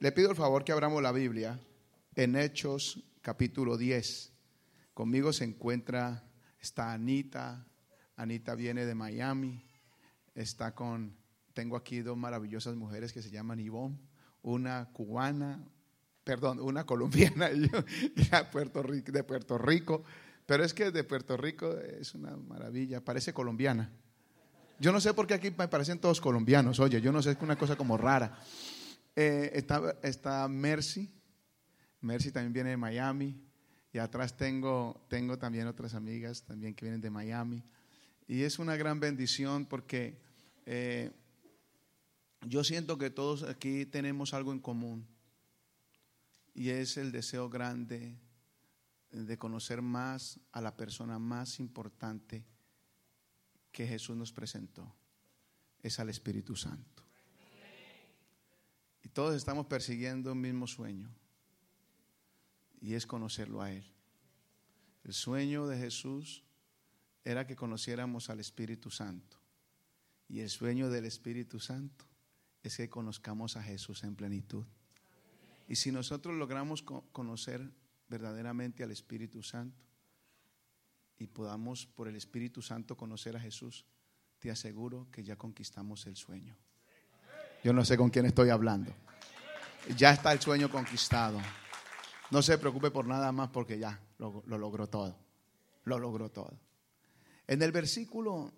[0.00, 1.58] Le pido el favor que abramos la Biblia
[2.14, 4.32] en Hechos capítulo 10.
[4.94, 6.22] Conmigo se encuentra,
[6.60, 7.66] está Anita.
[8.14, 9.60] Anita viene de Miami.
[10.36, 11.16] Está con,
[11.52, 13.98] tengo aquí dos maravillosas mujeres que se llaman Ivonne,
[14.42, 15.66] una cubana,
[16.22, 17.82] perdón, una colombiana y yo,
[18.14, 20.04] de Puerto Rico.
[20.46, 23.90] Pero es que de Puerto Rico es una maravilla, parece colombiana.
[24.78, 27.38] Yo no sé por qué aquí me parecen todos colombianos, oye, yo no sé, es
[27.40, 28.38] una cosa como rara.
[29.20, 29.64] Eh,
[30.04, 31.12] está, Mercy,
[32.02, 33.44] Mercy también viene de Miami,
[33.92, 37.64] y atrás tengo, tengo también otras amigas también que vienen de Miami.
[38.28, 40.20] Y es una gran bendición porque
[40.66, 41.10] eh,
[42.46, 45.04] yo siento que todos aquí tenemos algo en común,
[46.54, 48.16] y es el deseo grande
[49.10, 52.44] de conocer más a la persona más importante
[53.72, 54.94] que Jesús nos presentó,
[55.82, 56.97] es al Espíritu Santo.
[59.02, 61.10] Y todos estamos persiguiendo un mismo sueño,
[62.80, 63.84] y es conocerlo a Él.
[65.04, 66.44] El sueño de Jesús
[67.24, 69.38] era que conociéramos al Espíritu Santo.
[70.28, 72.04] Y el sueño del Espíritu Santo
[72.62, 74.64] es que conozcamos a Jesús en plenitud.
[75.68, 77.70] Y si nosotros logramos conocer
[78.08, 79.84] verdaderamente al Espíritu Santo
[81.18, 83.84] y podamos por el Espíritu Santo conocer a Jesús,
[84.38, 86.56] te aseguro que ya conquistamos el sueño.
[87.68, 88.90] Yo no sé con quién estoy hablando.
[89.94, 91.38] Ya está el sueño conquistado.
[92.30, 95.14] No se preocupe por nada más porque ya lo, lo logró todo.
[95.84, 96.58] Lo logró todo.
[97.46, 98.54] En el versículo,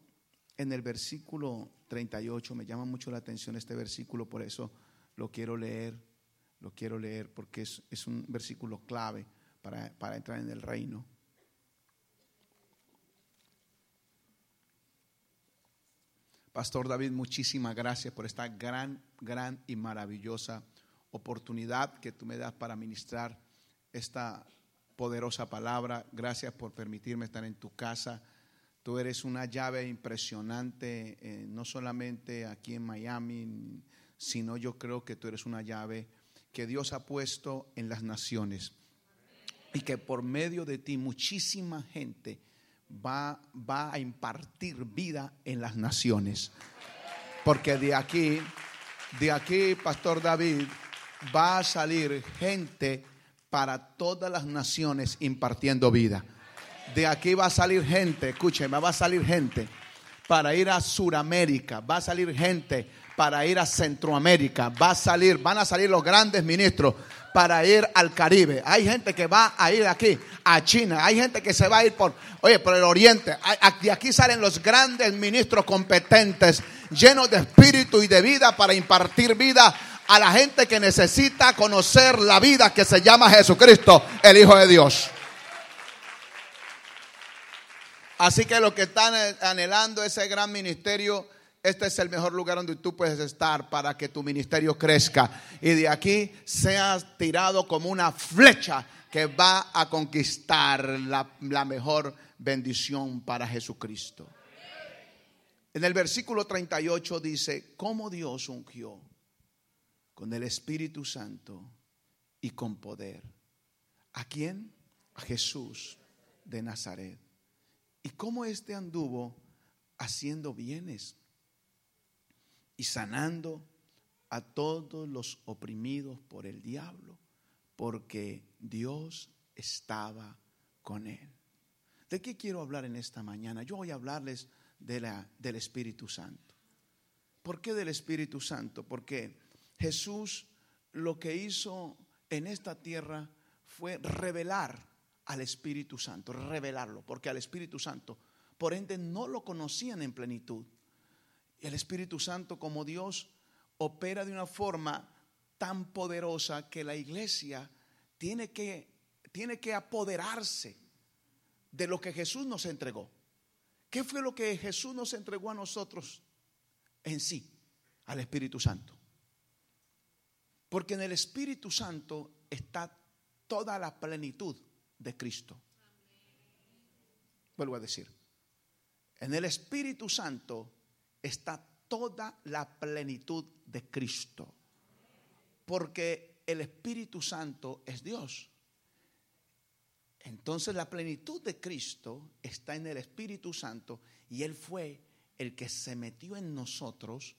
[0.57, 4.71] en el versículo 38 me llama mucho la atención este versículo, por eso
[5.17, 6.01] lo quiero leer,
[6.61, 9.27] lo quiero leer porque es, un versículo clave
[9.61, 11.05] para entrar en el reino.
[16.53, 20.65] Pastor David, muchísimas gracias por esta gran, gran y maravillosa
[21.13, 23.39] oportunidad que tú me das para ministrar
[23.93, 24.45] esta
[24.97, 26.05] poderosa palabra.
[26.11, 28.21] Gracias por permitirme estar en tu casa.
[28.83, 33.85] Tú eres una llave impresionante, eh, no solamente aquí en Miami,
[34.17, 36.09] sino yo creo que tú eres una llave
[36.51, 38.73] que Dios ha puesto en las naciones
[39.73, 42.41] y que por medio de ti muchísima gente
[43.05, 46.51] va, va a impartir vida en las naciones.
[47.45, 48.41] Porque de aquí,
[49.19, 50.67] de aquí, Pastor David,
[51.35, 53.05] va a salir gente
[53.49, 56.25] para todas las naciones impartiendo vida.
[56.95, 59.69] De aquí va a salir gente, escúcheme, va a salir gente
[60.27, 65.39] para ir a Suramérica, va a salir gente para ir a Centroamérica, va a salir,
[65.39, 66.95] van a salir los grandes ministros
[67.33, 68.63] para ir al Caribe.
[68.65, 71.85] Hay gente que va a ir aquí a China, hay gente que se va a
[71.85, 73.37] ir por, oye, por el Oriente.
[73.81, 79.35] De aquí salen los grandes ministros competentes, llenos de espíritu y de vida para impartir
[79.35, 79.75] vida
[80.09, 84.67] a la gente que necesita conocer la vida que se llama Jesucristo, el Hijo de
[84.67, 85.09] Dios.
[88.19, 91.27] Así que los que están anhelando ese gran ministerio,
[91.63, 95.71] este es el mejor lugar donde tú puedes estar para que tu ministerio crezca y
[95.71, 103.47] de aquí seas tirado como una flecha que va a conquistar la, mejor bendición para
[103.47, 104.27] Jesucristo.
[105.75, 109.01] En el versículo 38 dice, ¿cómo Dios ungió
[110.15, 111.71] con el Espíritu Santo
[112.41, 113.23] y con poder?
[114.15, 114.73] ¿A quién?
[115.15, 115.99] A Jesús
[116.45, 117.21] de Nazaret.
[118.03, 119.37] ¿Y cómo éste anduvo
[119.99, 121.20] haciendo bienes?
[122.81, 123.63] Y sanando
[124.31, 127.19] a todos los oprimidos por el diablo,
[127.77, 130.39] porque Dios estaba
[130.81, 131.31] con él.
[132.09, 133.65] ¿De qué quiero hablar en esta mañana?
[133.65, 134.49] Yo voy a hablarles
[134.79, 136.55] de la, del Espíritu Santo.
[137.43, 138.83] ¿Por qué del Espíritu Santo?
[138.83, 139.37] Porque
[139.79, 140.47] Jesús
[140.93, 141.99] lo que hizo
[142.31, 143.29] en esta tierra
[143.67, 144.83] fue revelar
[145.27, 148.17] al Espíritu Santo, revelarlo, porque al Espíritu Santo,
[148.57, 150.65] por ende, no lo conocían en plenitud.
[151.61, 153.29] Y el Espíritu Santo como Dios
[153.77, 155.09] opera de una forma
[155.59, 157.71] tan poderosa que la iglesia
[158.17, 158.89] tiene que,
[159.31, 160.77] tiene que apoderarse
[161.71, 163.11] de lo que Jesús nos entregó.
[163.91, 166.23] ¿Qué fue lo que Jesús nos entregó a nosotros
[167.03, 167.51] en sí?
[168.07, 168.97] Al Espíritu Santo.
[170.69, 172.97] Porque en el Espíritu Santo está
[173.47, 174.57] toda la plenitud
[174.99, 175.61] de Cristo.
[177.57, 178.11] Vuelvo a decir,
[179.19, 180.80] en el Espíritu Santo
[181.23, 184.55] está toda la plenitud de Cristo.
[185.65, 188.51] Porque el Espíritu Santo es Dios.
[190.21, 195.01] Entonces la plenitud de Cristo está en el Espíritu Santo y Él fue
[195.39, 197.37] el que se metió en nosotros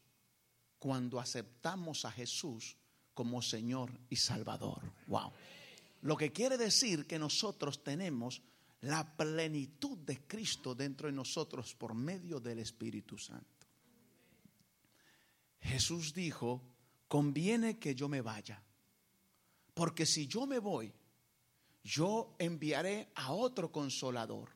[0.80, 2.76] cuando aceptamos a Jesús
[3.14, 4.82] como Señor y Salvador.
[5.08, 5.32] Wow.
[6.02, 8.42] Lo que quiere decir que nosotros tenemos
[8.82, 13.61] la plenitud de Cristo dentro de nosotros por medio del Espíritu Santo.
[15.62, 16.62] Jesús dijo,
[17.08, 18.64] conviene que yo me vaya,
[19.74, 20.94] porque si yo me voy,
[21.84, 24.50] yo enviaré a otro consolador.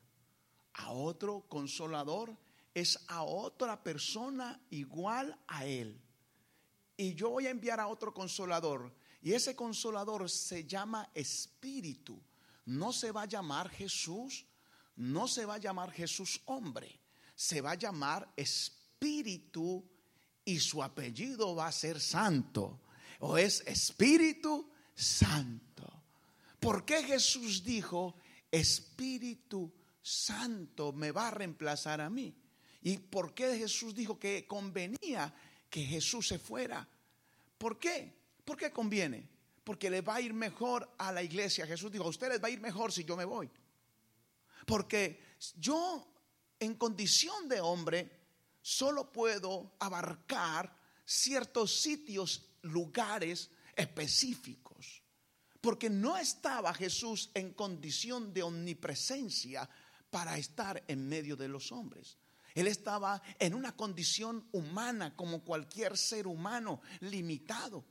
[0.73, 2.37] A otro consolador
[2.73, 6.01] es a otra persona igual a él.
[6.97, 8.93] Y yo voy a enviar a otro consolador.
[9.21, 12.21] Y ese consolador se llama Espíritu.
[12.65, 14.45] No se va a llamar Jesús,
[14.95, 17.01] no se va a llamar Jesús hombre.
[17.35, 19.89] Se va a llamar Espíritu
[20.45, 22.81] y su apellido va a ser Santo.
[23.19, 26.03] O es Espíritu Santo.
[26.59, 28.15] ¿Por qué Jesús dijo,
[28.51, 32.35] Espíritu Santo me va a reemplazar a mí?
[32.83, 35.33] ¿Y por qué Jesús dijo que convenía
[35.69, 36.87] que Jesús se fuera?
[37.57, 38.13] ¿Por qué?
[38.43, 39.27] ¿Por qué conviene?
[39.63, 41.65] Porque le va a ir mejor a la iglesia.
[41.65, 43.49] Jesús dijo, a ustedes va a ir mejor si yo me voy.
[44.67, 45.19] Porque
[45.55, 46.07] yo
[46.59, 48.24] en condición de hombre
[48.65, 50.75] solo puedo abarcar
[51.05, 55.03] ciertos sitios, lugares específicos.
[55.61, 59.69] Porque no estaba Jesús en condición de omnipresencia
[60.09, 62.17] para estar en medio de los hombres.
[62.55, 67.85] Él estaba en una condición humana como cualquier ser humano, limitado.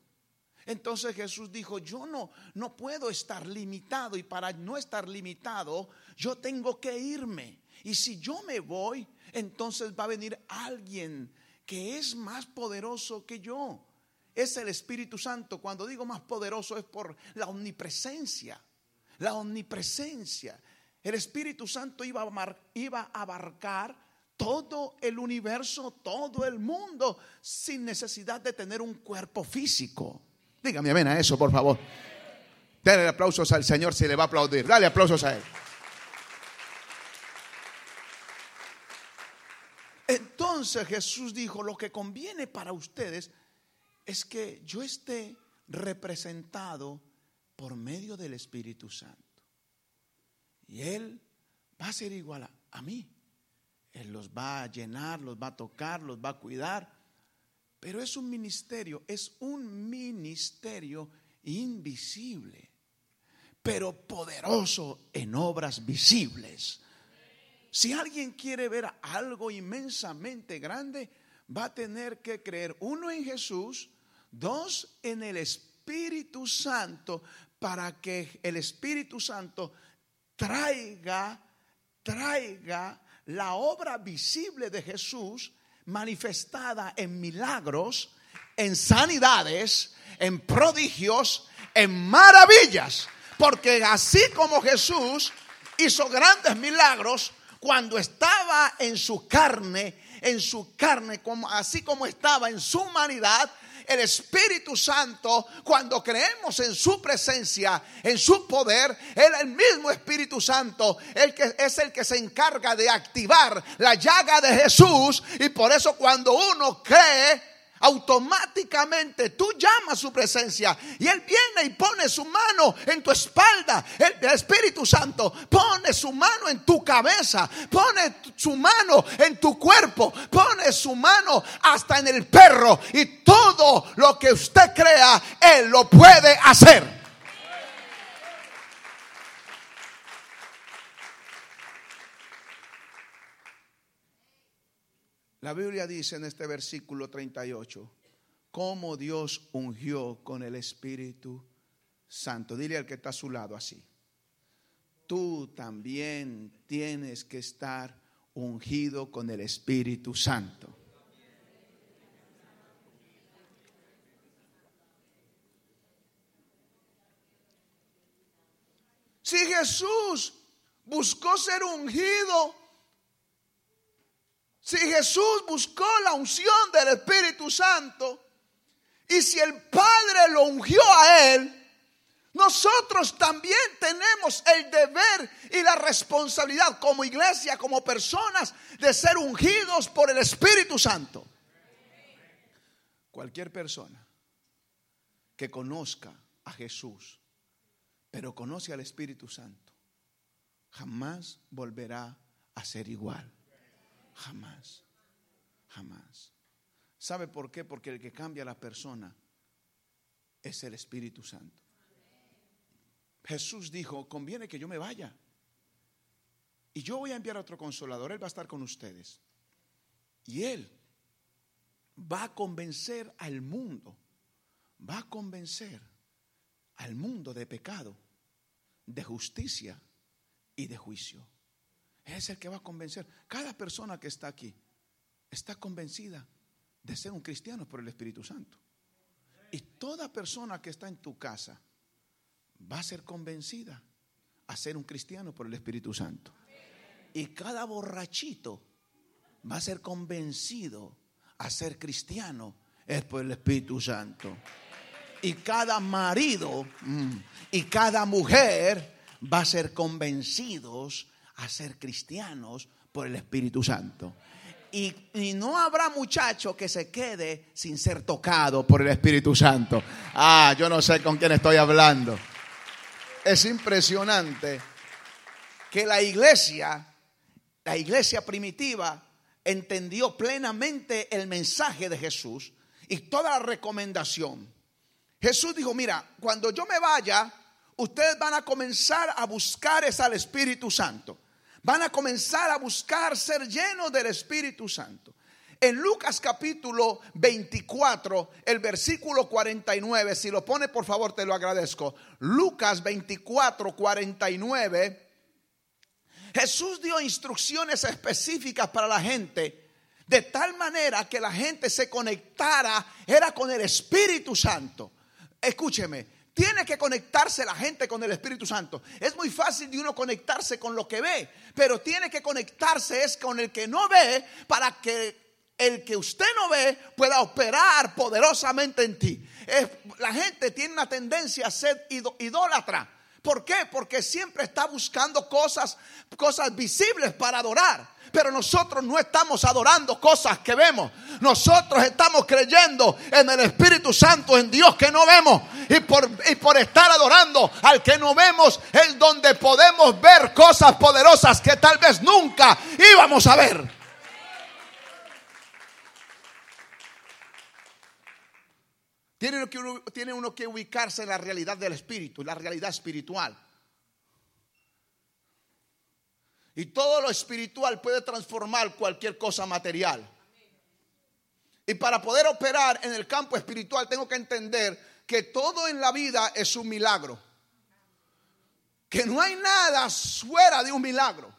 [0.67, 6.37] Entonces Jesús dijo, yo no, no puedo estar limitado y para no estar limitado, yo
[6.38, 7.64] tengo que irme.
[7.85, 11.31] Y si yo me voy, entonces va a venir alguien
[11.65, 13.87] que es más poderoso que yo.
[14.35, 15.59] Es el Espíritu Santo.
[15.59, 18.61] Cuando digo más poderoso es por la omnipresencia.
[19.19, 20.59] La omnipresencia.
[21.03, 23.97] El Espíritu Santo iba a, iba abarcar
[24.37, 30.21] todo el universo, todo el mundo, sin necesidad de tener un cuerpo físico.
[30.63, 31.79] Dígame amén a eso, por favor.
[32.83, 34.67] Dale aplausos al Señor si le va a aplaudir.
[34.67, 35.43] Dale aplausos a Él.
[40.65, 43.31] Entonces Jesús dijo, lo que conviene para ustedes
[44.07, 45.37] es que yo esté
[45.69, 47.03] representado
[47.55, 49.43] por medio del Espíritu Santo.
[50.67, 51.21] Y Él
[51.79, 53.07] va a ser igual a, mí.
[53.93, 56.91] Él los va a llenar, los va a tocar, los va a cuidar.
[57.79, 61.11] Pero es un ministerio, es un ministerio
[61.43, 62.71] invisible,
[63.63, 66.81] pero poderoso en obras visibles.
[67.75, 71.11] Si alguien quiere ver algo inmensamente grande,
[71.50, 73.91] va a tener que creer, uno, en Jesús,
[74.31, 77.25] dos, en el Espíritu Santo,
[77.59, 79.73] para que el Espíritu Santo
[80.37, 81.43] traiga,
[82.05, 85.53] traiga la obra visible de Jesús
[85.87, 88.15] manifestada en milagros,
[88.56, 93.09] en sanidades, en prodigios, en maravillas.
[93.37, 95.32] Porque así como Jesús
[95.77, 97.32] hizo grandes milagros,
[97.65, 103.51] cuando estaba en su carne, en su carne, como, así como estaba en su humanidad,
[103.87, 110.43] el Espíritu Santo, cuando creemos en su presencia, en su poder, Él el mismo Espíritu
[110.43, 115.23] Santo, el que es el que se encarga de activar la llaga de Jesús.
[115.41, 117.54] Y por eso cuando uno cree,
[117.85, 123.85] automáticamente tú llamas su presencia y Él viene y pone su mano en tu espalda.
[123.99, 130.13] El, Espíritu Santo pone su mano en tu cabeza, pone su mano en tu cuerpo,
[130.31, 135.89] pone su mano hasta en el perro y todo lo que usted crea, Él lo
[135.89, 137.04] puede hacer.
[145.44, 147.93] La Biblia dice en este versículo 38,
[148.51, 151.44] cómo Dios ungió con el Espíritu
[152.08, 152.56] Santo.
[152.56, 153.84] Dile al que está a su lado así.
[155.06, 157.94] Tú también tienes que estar
[158.32, 160.74] ungido con el Espíritu Santo.
[169.20, 170.32] Si Jesús
[170.86, 172.64] buscó ser ungido
[174.65, 178.31] si Jesús buscó la unción del Espíritu Santo
[179.06, 181.71] y si el Padre lo ungió a él,
[182.33, 189.91] nosotros también tenemos el deber y la responsabilidad como iglesia, como personas, de ser ungidos
[189.91, 191.27] por el Espíritu Santo.
[193.11, 194.09] Cualquier persona
[195.37, 196.11] que conozca
[196.44, 197.21] a Jesús,
[198.11, 199.75] pero conoce al Espíritu Santo,
[200.71, 202.17] jamás volverá
[202.55, 203.31] a ser igual.
[204.15, 204.85] Jamás,
[205.69, 206.33] jamás.
[206.99, 207.65] ¿Sabe por qué?
[207.65, 209.15] Porque el que cambia a la persona
[210.43, 211.63] es el Espíritu Santo.
[213.25, 215.15] Jesús dijo, conviene que yo me vaya.
[216.73, 219.21] Y yo voy a enviar a otro consolador, Él va a estar con ustedes.
[220.27, 220.71] Y Él
[221.99, 223.97] va a convencer al mundo,
[224.89, 225.81] va a convencer
[226.77, 227.97] al mundo de pecado,
[228.87, 229.81] de justicia
[230.56, 231.27] y de juicio.
[232.05, 233.06] Es el que va a convencer.
[233.27, 234.55] Cada persona que está aquí
[235.31, 236.27] está convencida
[236.82, 238.58] de ser un cristiano por el Espíritu Santo.
[239.51, 241.61] Y toda persona que está en tu casa
[242.70, 243.82] va a ser convencida
[244.46, 246.34] a ser un cristiano por el Espíritu Santo.
[247.15, 248.63] Y cada borrachito
[249.51, 250.96] va a ser convencido
[251.39, 252.56] a ser cristiano
[252.87, 254.37] es por el Espíritu Santo.
[255.23, 257.17] Y cada marido mm,
[257.53, 258.94] y cada mujer
[259.32, 264.14] va a ser convencidos a ser cristianos por el Espíritu Santo.
[264.70, 264.94] Y,
[265.34, 269.82] no habrá muchacho que se quede sin ser tocado por el Espíritu Santo.
[270.14, 272.19] Ah, yo no sé con quién estoy hablando.
[273.24, 274.60] Es impresionante
[275.70, 276.86] que la iglesia,
[277.64, 279.00] la iglesia primitiva,
[279.44, 282.53] entendió plenamente el mensaje de Jesús
[282.88, 284.53] y toda la recomendación.
[285.20, 287.32] Jesús dijo, mira, cuando yo me vaya,
[287.76, 291.19] ustedes van a comenzar a buscar es al Espíritu Santo
[291.65, 295.15] van a comenzar a buscar ser llenos del Espíritu Santo.
[295.59, 301.94] En Lucas capítulo 24, el versículo 49, si lo pone por favor te lo agradezco.
[302.19, 305.11] Lucas 24, 49,
[306.35, 309.71] Jesús dio instrucciones específicas para la gente,
[310.06, 314.93] de tal manera que la gente se conectara, era con el Espíritu Santo.
[315.41, 318.82] Escúcheme, tiene que conectarse la gente con el Espíritu Santo.
[318.98, 323.17] Es muy fácil de uno conectarse con lo que ve, pero tiene que conectarse es
[323.17, 325.24] con el que no ve para que
[325.56, 329.24] el que usted no ve pueda operar poderosamente en ti.
[329.98, 331.86] la gente tiene una tendencia a ser
[332.19, 332.91] idólatra.
[333.22, 333.67] ¿Por qué?
[333.70, 335.79] Porque siempre está buscando cosas,
[336.17, 337.94] cosas visibles para adorar.
[338.15, 340.89] Pero nosotros no estamos adorando cosas que vemos.
[341.21, 345.43] Nosotros estamos creyendo en el Espíritu Santo, en Dios que no vemos.
[345.69, 350.77] Y por, y por estar adorando al que no vemos es donde podemos ver cosas
[350.77, 352.56] poderosas que tal vez nunca
[352.94, 353.69] íbamos a ver.
[359.19, 359.44] Tiene,
[359.93, 363.37] tiene uno que ubicarse en la realidad del Espíritu, la realidad espiritual.
[366.55, 370.08] Y todo lo espiritual puede transformar cualquier cosa material.
[371.67, 375.91] Y para poder operar en el campo espiritual tengo que entender que todo en la
[375.93, 377.19] vida es un milagro.
[378.89, 381.34] Que no hay nada fuera de un milagro.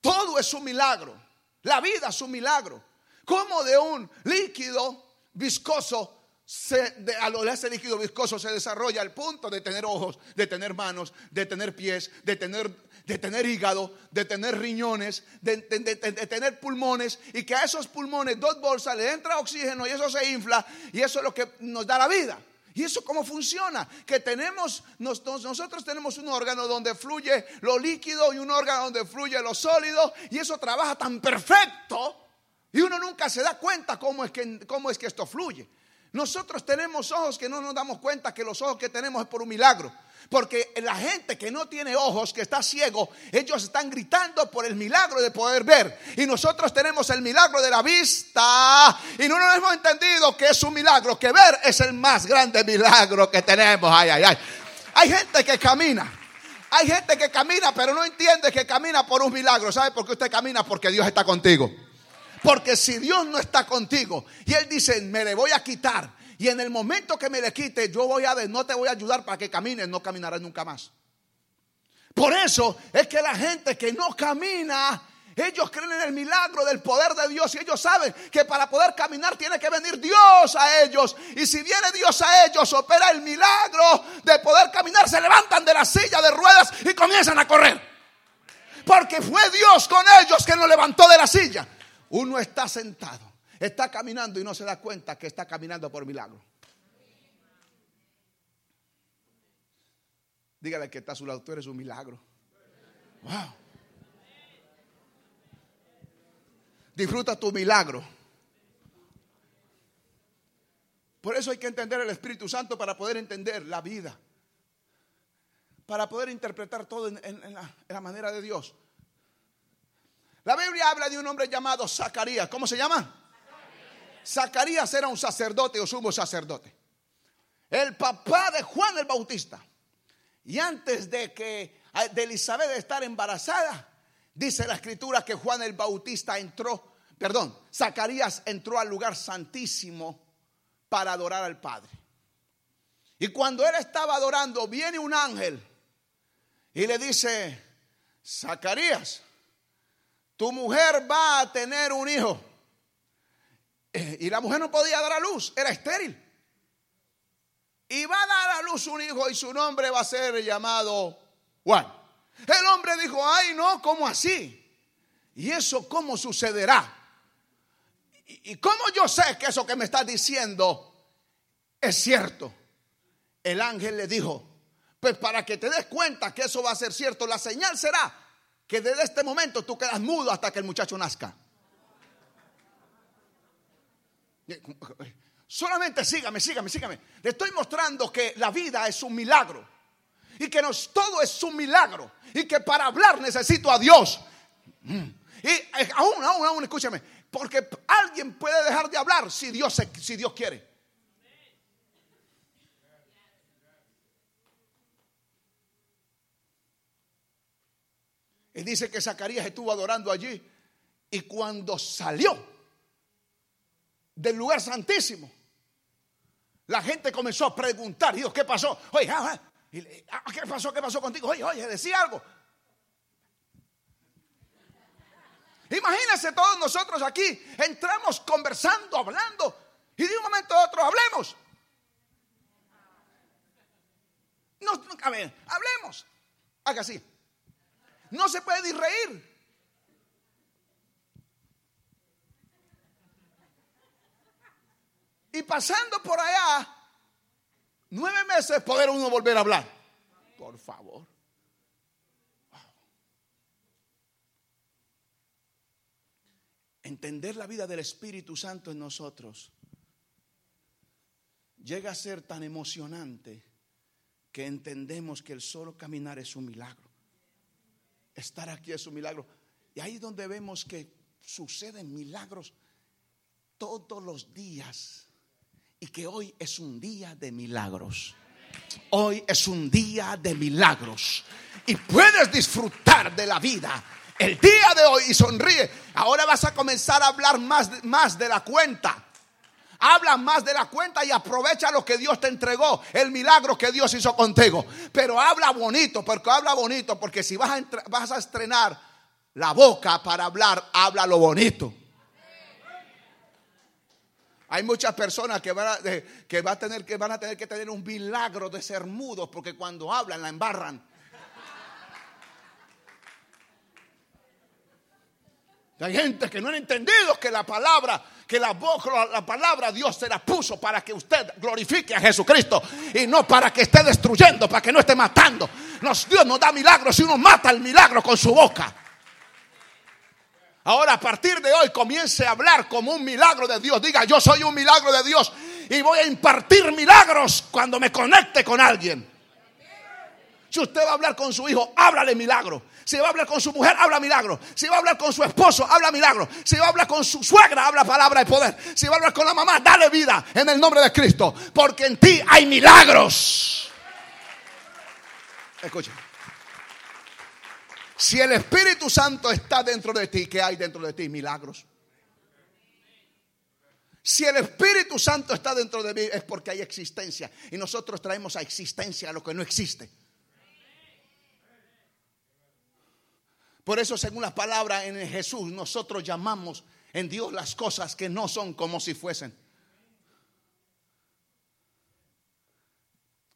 [0.00, 1.14] Todo es un milagro.
[1.62, 2.82] La vida es un milagro.
[3.24, 5.04] Como de un líquido
[5.34, 6.16] viscoso
[6.46, 10.46] se, a lo de ese líquido viscoso se desarrolla al punto de tener ojos, de
[10.46, 16.58] tener manos, de tener pies, de tener de tener hígado, de tener riñones, de, tener
[16.58, 20.66] pulmones y que a esos pulmones dos bolsas le entra oxígeno y eso se infla
[20.92, 22.36] y eso es lo que nos da la vida.
[22.74, 23.88] ¿Y eso cómo funciona?
[24.04, 29.40] Que tenemos, nosotros tenemos un órgano donde fluye lo líquido y un órgano donde fluye
[29.40, 32.26] lo sólido y eso trabaja tan perfecto
[32.72, 35.66] y uno nunca se da cuenta cómo es que, cómo es que esto fluye.
[36.12, 39.42] Nosotros tenemos ojos que no nos damos cuenta que los ojos que tenemos es por
[39.42, 39.92] un milagro.
[40.28, 44.74] Porque la gente que no tiene ojos, que está ciego, ellos están gritando por el
[44.74, 45.98] milagro de poder ver.
[46.16, 48.98] Y nosotros tenemos el milagro de la vista.
[49.18, 52.64] Y no nos hemos entendido que es un milagro, que ver es el más grande
[52.64, 53.90] milagro que tenemos.
[53.92, 54.38] Ay, ay, ay.
[54.94, 56.12] Hay gente que camina.
[56.70, 59.70] Hay gente que camina, pero no entiende que camina por un milagro.
[59.70, 60.64] ¿Sabe por qué usted camina?
[60.64, 61.70] Porque Dios está contigo.
[62.42, 66.48] Porque si Dios no está contigo y Él dice, me le voy a quitar, y
[66.48, 69.24] en el momento que me le quite, yo voy a no te voy a ayudar
[69.24, 70.90] para que camines, no caminarás nunca más.
[72.14, 75.02] Por eso es que la gente que no camina,
[75.34, 78.94] ellos creen en el milagro del poder de Dios y ellos saben que para poder
[78.94, 81.16] caminar tiene que venir Dios a ellos.
[81.36, 85.74] Y si viene Dios a ellos, opera el milagro de poder caminar, se levantan de
[85.74, 87.80] la silla de ruedas y comienzan a correr.
[88.84, 91.66] Porque fue Dios con ellos que nos levantó de la silla.
[92.10, 93.25] Uno está sentado
[93.58, 96.42] Está caminando y no se da cuenta que está caminando por milagro.
[100.60, 102.18] Dígale que está a su lado, tú eres un milagro.
[103.22, 103.54] Wow.
[106.94, 108.02] Disfruta tu milagro.
[111.20, 114.18] Por eso hay que entender el Espíritu Santo para poder entender la vida.
[115.84, 117.54] Para poder interpretar todo en,
[117.88, 118.74] la, manera de Dios.
[120.44, 122.48] La Biblia habla de un hombre llamado Zacarías.
[122.48, 123.25] ¿Cómo se llama?
[124.26, 126.74] Zacarías era un sacerdote o sumo sacerdote.
[127.70, 129.60] el papá de Juan el Bautista.
[130.44, 131.80] Y antes de que
[132.12, 133.88] de Elizabeth estar embarazada,
[134.34, 140.20] dice la escritura que Juan el Bautista entró, perdón, Zacarías entró al lugar santísimo
[140.88, 141.90] para adorar al Padre.
[143.18, 145.60] Y cuando él estaba adorando, viene un ángel
[146.74, 147.64] y le dice,
[148.24, 149.22] Zacarías,
[150.36, 152.40] tu mujer va a tener un hijo.
[153.96, 156.22] Eh, y la mujer no podía dar a luz, era estéril.
[157.88, 161.18] Y va a dar a luz un hijo y su nombre va a ser llamado
[161.64, 161.90] Juan.
[162.46, 164.62] El hombre dijo, ay no, ¿cómo así?
[165.34, 166.92] ¿Y eso cómo sucederá?
[168.26, 171.08] ¿Y cómo yo sé que eso que me estás diciendo
[171.80, 172.52] es cierto?
[173.42, 174.46] El ángel le dijo,
[175.00, 178.14] pues para que te des cuenta que eso va a ser cierto, la señal será
[178.66, 181.34] que desde este momento tú quedas mudo hasta que el muchacho nazca.
[185.46, 186.98] Solamente sígame, sígame, sígame.
[187.22, 189.66] Le estoy mostrando que la vida es un milagro.
[190.38, 190.60] Y que
[190.92, 192.12] todo es un milagro.
[192.34, 194.20] Y que para hablar necesito a Dios.
[194.82, 195.08] Mm.
[195.42, 197.00] Y eh, aún, aún, aún, escúchame.
[197.30, 200.76] Porque alguien puede dejar de hablar si Dios, si Dios quiere.
[208.54, 210.42] Y dice que Zacarías estuvo adorando allí.
[211.10, 212.55] Y cuando salió
[214.16, 215.30] del lugar santísimo,
[216.66, 218.14] la gente comenzó a preguntar.
[218.14, 218.80] Dios, ¿qué pasó?
[218.92, 219.38] Oye, ah,
[220.10, 220.72] ah, ah, ¿qué pasó?
[220.72, 221.28] ¿Qué pasó contigo?
[221.28, 222.20] Oye, oye, decía algo.
[225.70, 229.56] Imagínense todos nosotros aquí, entramos conversando, hablando,
[229.96, 231.36] y de un momento a otro hablemos.
[235.02, 236.06] A ver, hablemos.
[236.64, 237.00] Haga así.
[238.10, 239.25] No se puede reír.
[245.36, 246.66] Y pasando por allá,
[247.90, 249.68] nueve meses poder uno volver a hablar.
[250.38, 251.06] Por favor.
[256.82, 259.52] Entender la vida del Espíritu Santo en nosotros
[261.62, 263.42] llega a ser tan emocionante
[264.32, 266.88] que entendemos que el solo caminar es un milagro.
[268.14, 269.26] Estar aquí es un milagro.
[269.74, 272.54] Y ahí es donde vemos que suceden milagros
[273.58, 275.05] todos los días.
[275.78, 278.14] Y que hoy es un día de milagros.
[278.90, 281.24] Hoy es un día de milagros.
[281.66, 283.84] Y puedes disfrutar de la vida
[284.18, 285.70] el día de hoy y sonríe.
[285.94, 289.04] Ahora vas a comenzar a hablar más, más de la cuenta.
[289.78, 293.70] Habla más de la cuenta y aprovecha lo que Dios te entregó, el milagro que
[293.70, 294.64] Dios hizo contigo.
[294.90, 298.80] Pero habla bonito, porque habla bonito, porque si vas a, vas a estrenar
[299.34, 301.74] la boca para hablar, habla lo bonito.
[304.48, 307.68] Hay muchas personas que van, a, que, a tener, que van a tener que tener
[307.68, 310.82] un milagro de ser mudos, porque cuando hablan la embarran.
[315.80, 318.56] Hay gente que no han entendido que la palabra, que la,
[319.12, 322.62] la palabra Dios se la puso para que usted glorifique a Jesucristo
[322.94, 325.50] y no para que esté destruyendo, para que no esté matando.
[326.08, 328.72] Dios nos da milagros y uno mata el milagro con su boca.
[330.66, 333.80] Ahora a partir de hoy comience a hablar como un milagro de Dios.
[333.80, 335.32] Diga, yo soy un milagro de Dios
[335.70, 339.08] y voy a impartir milagros cuando me conecte con alguien.
[340.50, 342.62] Si usted va a hablar con su hijo, háblale milagro.
[342.84, 344.40] Si va a hablar con su mujer, habla milagro.
[344.56, 346.28] Si va a hablar con su esposo, habla milagro.
[346.42, 348.56] Si va a hablar con su suegra, habla palabra de poder.
[348.74, 351.32] Si va a hablar con la mamá, dale vida en el nombre de Cristo.
[351.54, 353.70] Porque en ti hay milagros.
[355.62, 355.92] Escucha.
[357.96, 361.08] Si el Espíritu Santo está dentro de ti, ¿qué hay dentro de ti?
[361.08, 361.64] Milagros.
[364.02, 367.30] Si el Espíritu Santo está dentro de mí es porque hay existencia.
[367.50, 369.90] Y nosotros traemos a existencia lo que no existe.
[373.64, 378.28] Por eso, según la palabra en Jesús, nosotros llamamos en Dios las cosas que no
[378.28, 379.36] son como si fuesen.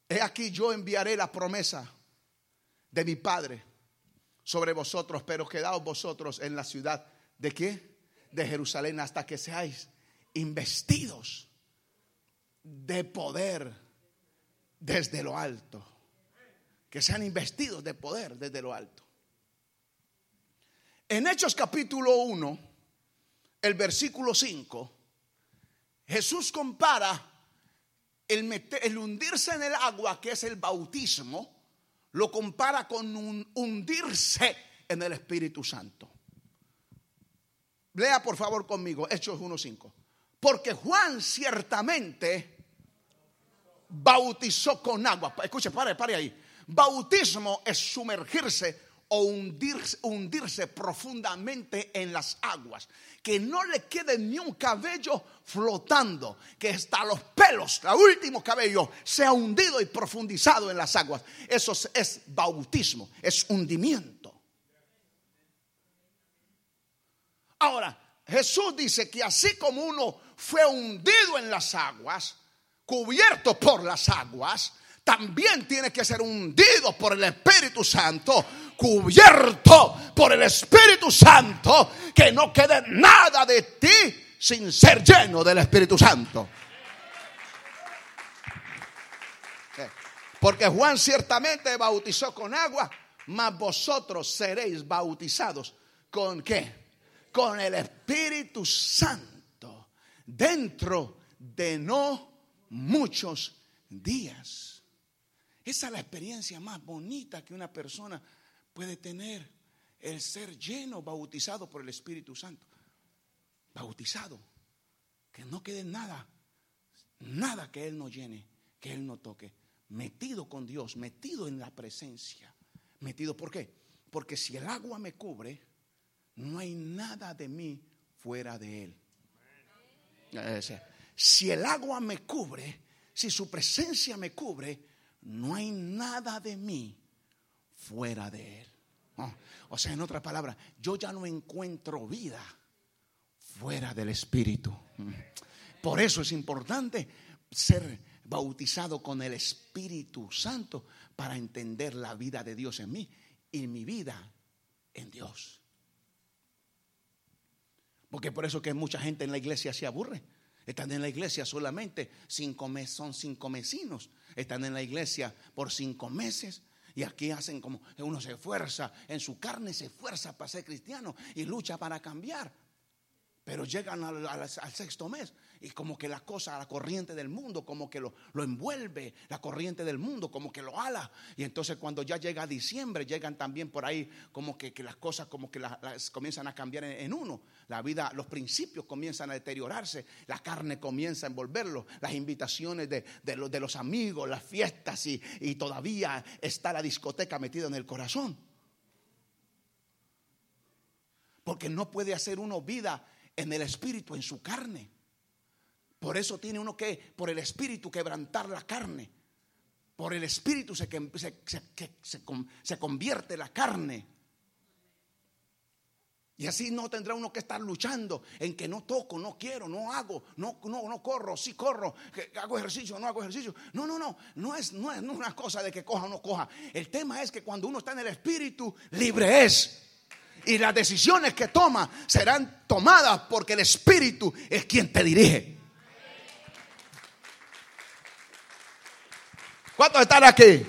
[0.09, 1.91] He aquí yo enviaré la promesa
[2.91, 3.70] de mi Padre
[4.51, 7.07] sobre vosotros, pero quedaos vosotros en la ciudad
[7.39, 7.99] de qué?
[8.33, 9.89] De Jerusalén hasta que seáis
[10.35, 11.47] investidos
[12.65, 13.73] de poder
[14.81, 15.87] desde lo alto.
[16.89, 19.05] Que sean investidos de poder desde lo alto.
[21.09, 22.59] En Hechos capítulo 1,
[23.63, 24.93] el versículo 5,
[26.09, 27.25] Jesús compara
[28.27, 31.60] el, el, hundirse en el agua, que es el bautismo,
[32.13, 34.57] lo compara con un hundirse
[34.89, 36.09] en el Espíritu Santo.
[37.95, 39.93] Lea por favor conmigo Hechos 1.5.
[40.39, 42.57] Porque Juan ciertamente
[43.89, 45.35] bautizó con agua.
[45.43, 46.43] Escuche, pare, pare ahí.
[46.67, 52.89] Bautismo es sumergirse o hundirse, profundamente en las aguas.
[53.23, 58.91] Que no le quede ni un cabello flotando, que hasta los pelos, el último cabello,
[59.05, 61.23] sea hundido y profundizado en las aguas.
[61.49, 64.41] Eso es, es bautismo, es hundimiento.
[67.59, 72.37] Ahora, Jesús dice que así como uno fue hundido en las aguas,
[72.87, 74.73] cubierto por las aguas,
[75.05, 78.45] también tiene que ser hundido por el Espíritu Santo,
[78.81, 85.59] cubierto por el Espíritu Santo, que no quede nada de ti sin ser lleno del
[85.59, 86.49] Espíritu Santo.
[90.41, 92.91] Porque Juan ciertamente bautizó con agua,
[93.27, 95.75] mas vosotros seréis bautizados
[96.11, 96.87] con qué?
[97.31, 99.91] Con el Espíritu Santo
[100.25, 102.33] dentro de no
[102.71, 103.55] muchos
[103.91, 104.83] días.
[105.63, 108.23] Esa es la experiencia más bonita que una persona
[108.73, 109.51] puede tener,
[110.01, 112.67] el ser lleno, bautizado por el Espíritu Santo.
[113.75, 114.41] Bautizado,
[115.31, 116.27] que no quede nada,
[117.21, 118.47] nada que Él no llene,
[118.81, 119.53] que Él no toque.
[119.91, 122.55] Metido con Dios, metido en la presencia.
[123.01, 123.73] Metido, ¿por qué?
[124.11, 125.61] Porque si el agua me cubre,
[126.37, 127.83] no hay nada de mí
[128.17, 128.97] fuera de Él.
[131.15, 132.81] Si el agua me cubre,
[133.13, 134.81] si su presencia me cubre,
[135.23, 137.00] no hay nada de mí
[137.81, 138.67] fuera de Él.
[139.71, 142.43] O sea, en otra palabra, yo ya no encuentro vida
[143.39, 144.75] fuera del Espíritu.
[145.83, 147.09] Por eso es importante
[147.51, 153.11] ser bautizado con el Espíritu Santo para entender la vida de Dios en mí
[153.51, 154.33] y mi vida
[154.95, 155.61] en Dios.
[158.09, 160.23] Porque por eso que mucha gente en la iglesia se aburre.
[160.67, 164.11] Están en la iglesia solamente cinco meses, son cinco mesinos.
[164.37, 166.63] Están en la iglesia por cinco meses.
[167.01, 171.17] Y aquí hacen como uno se esfuerza, en su carne se esfuerza para ser cristiano
[171.35, 172.53] y lucha para cambiar.
[173.43, 175.33] Pero llegan al, sexto mes
[175.63, 179.85] y como que la cosa, la corriente del mundo, como que lo, envuelve, la corriente
[179.85, 181.11] del mundo, como que lo ala.
[181.37, 185.51] Y entonces cuando ya llega diciembre, llegan también por ahí como que, las cosas como
[185.51, 187.43] que las, comienzan a cambiar en, uno.
[187.69, 193.05] La vida, los principios comienzan a deteriorarse, la carne comienza a envolverlo, las invitaciones de,
[193.37, 197.85] los, de los amigos, las fiestas y, y todavía está la discoteca metida en el
[197.85, 198.35] corazón.
[201.45, 205.00] Porque no puede hacer uno vida en el espíritu, en su carne.
[206.01, 209.09] Por eso tiene uno que, por el espíritu, quebrantar la carne.
[209.95, 210.89] Por el espíritu se,
[211.45, 212.23] se,
[212.63, 214.07] se, convierte la carne.
[216.39, 219.93] Y así no tendrá uno que estar luchando en que no toco, no quiero, no
[219.93, 221.95] hago, no, no, no corro, sí corro,
[222.41, 223.55] hago ejercicio, no hago ejercicio.
[223.75, 226.49] No, no, no, no es, no es una cosa de que coja o no coja.
[226.73, 229.83] El tema es que cuando uno está en el espíritu, libre es.
[230.47, 235.60] Y las decisiones que toma serán tomadas porque el Espíritu es quien te dirige.
[239.81, 240.67] ¿Cuántos están aquí?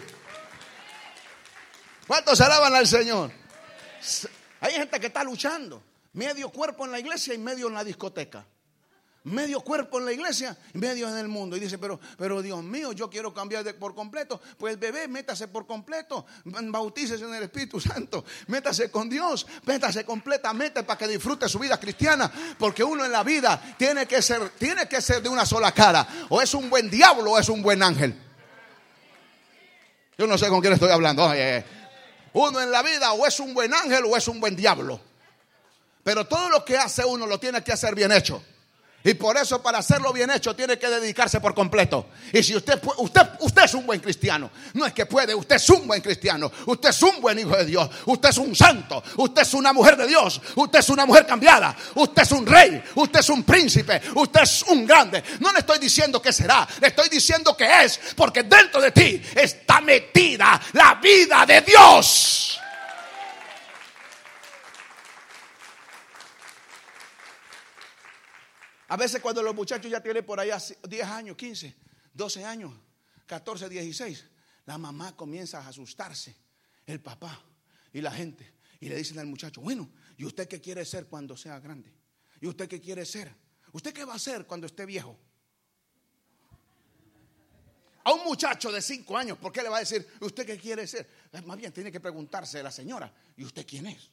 [2.07, 3.29] ¿Cuántos alaban al Señor?
[4.61, 8.45] Hay gente que está luchando, medio cuerpo en la iglesia y medio en la discoteca
[9.23, 11.55] medio cuerpo en la iglesia y medio en el mundo.
[11.55, 14.41] Y dice, pero, pero Dios mío, yo quiero cambiar de, por completo.
[14.57, 20.81] Pues bebé, métase por completo, bautícese en el Espíritu Santo, métase con Dios, métase completamente
[20.81, 22.31] para que disfrute su vida cristiana.
[22.57, 26.07] Porque uno en la vida tiene que ser, tiene que ser de una sola cara.
[26.29, 28.30] O es un buen diablo o es un buen ángel.
[30.21, 31.33] Yo no sé con quién estoy hablando.
[32.33, 35.01] Uno en la vida o es un buen ángel o es un buen diablo.
[36.03, 38.43] Pero todo lo que hace uno lo tiene que hacer bien hecho.
[39.03, 42.07] Y por eso para hacerlo bien hecho tiene que dedicarse por completo.
[42.31, 45.69] Y si usted, usted, usted es un buen cristiano, no es que puede, usted es
[45.69, 49.41] un buen cristiano, usted es un buen hijo de Dios, usted es un santo, usted
[49.41, 53.19] es una mujer de Dios, usted es una mujer cambiada, usted es un rey, usted
[53.19, 55.23] es un príncipe, usted es un grande.
[55.39, 59.21] No le estoy diciendo que será, le estoy diciendo que es, porque dentro de ti
[59.35, 62.60] está metida la vida de Dios.
[68.91, 71.73] A veces cuando los muchachos ya tienen por allá 10 años, 15,
[72.13, 72.73] 12 años,
[73.25, 74.25] 14, 16,
[74.65, 76.35] la mamá comienza a asustarse,
[76.85, 77.41] el papá
[77.93, 78.53] y la gente.
[78.81, 81.89] Y le dicen al muchacho, bueno, ¿y usted qué quiere ser cuando sea grande?
[82.41, 83.33] ¿Y usted qué quiere ser?
[83.71, 85.17] ¿Usted qué va a ser cuando esté viejo?
[88.03, 90.85] A un muchacho de 5 años, ¿por qué le va a decir, ¿usted qué quiere
[90.85, 91.07] ser?
[91.45, 94.09] Más bien tiene que preguntarse a la señora, ¿y usted quién es?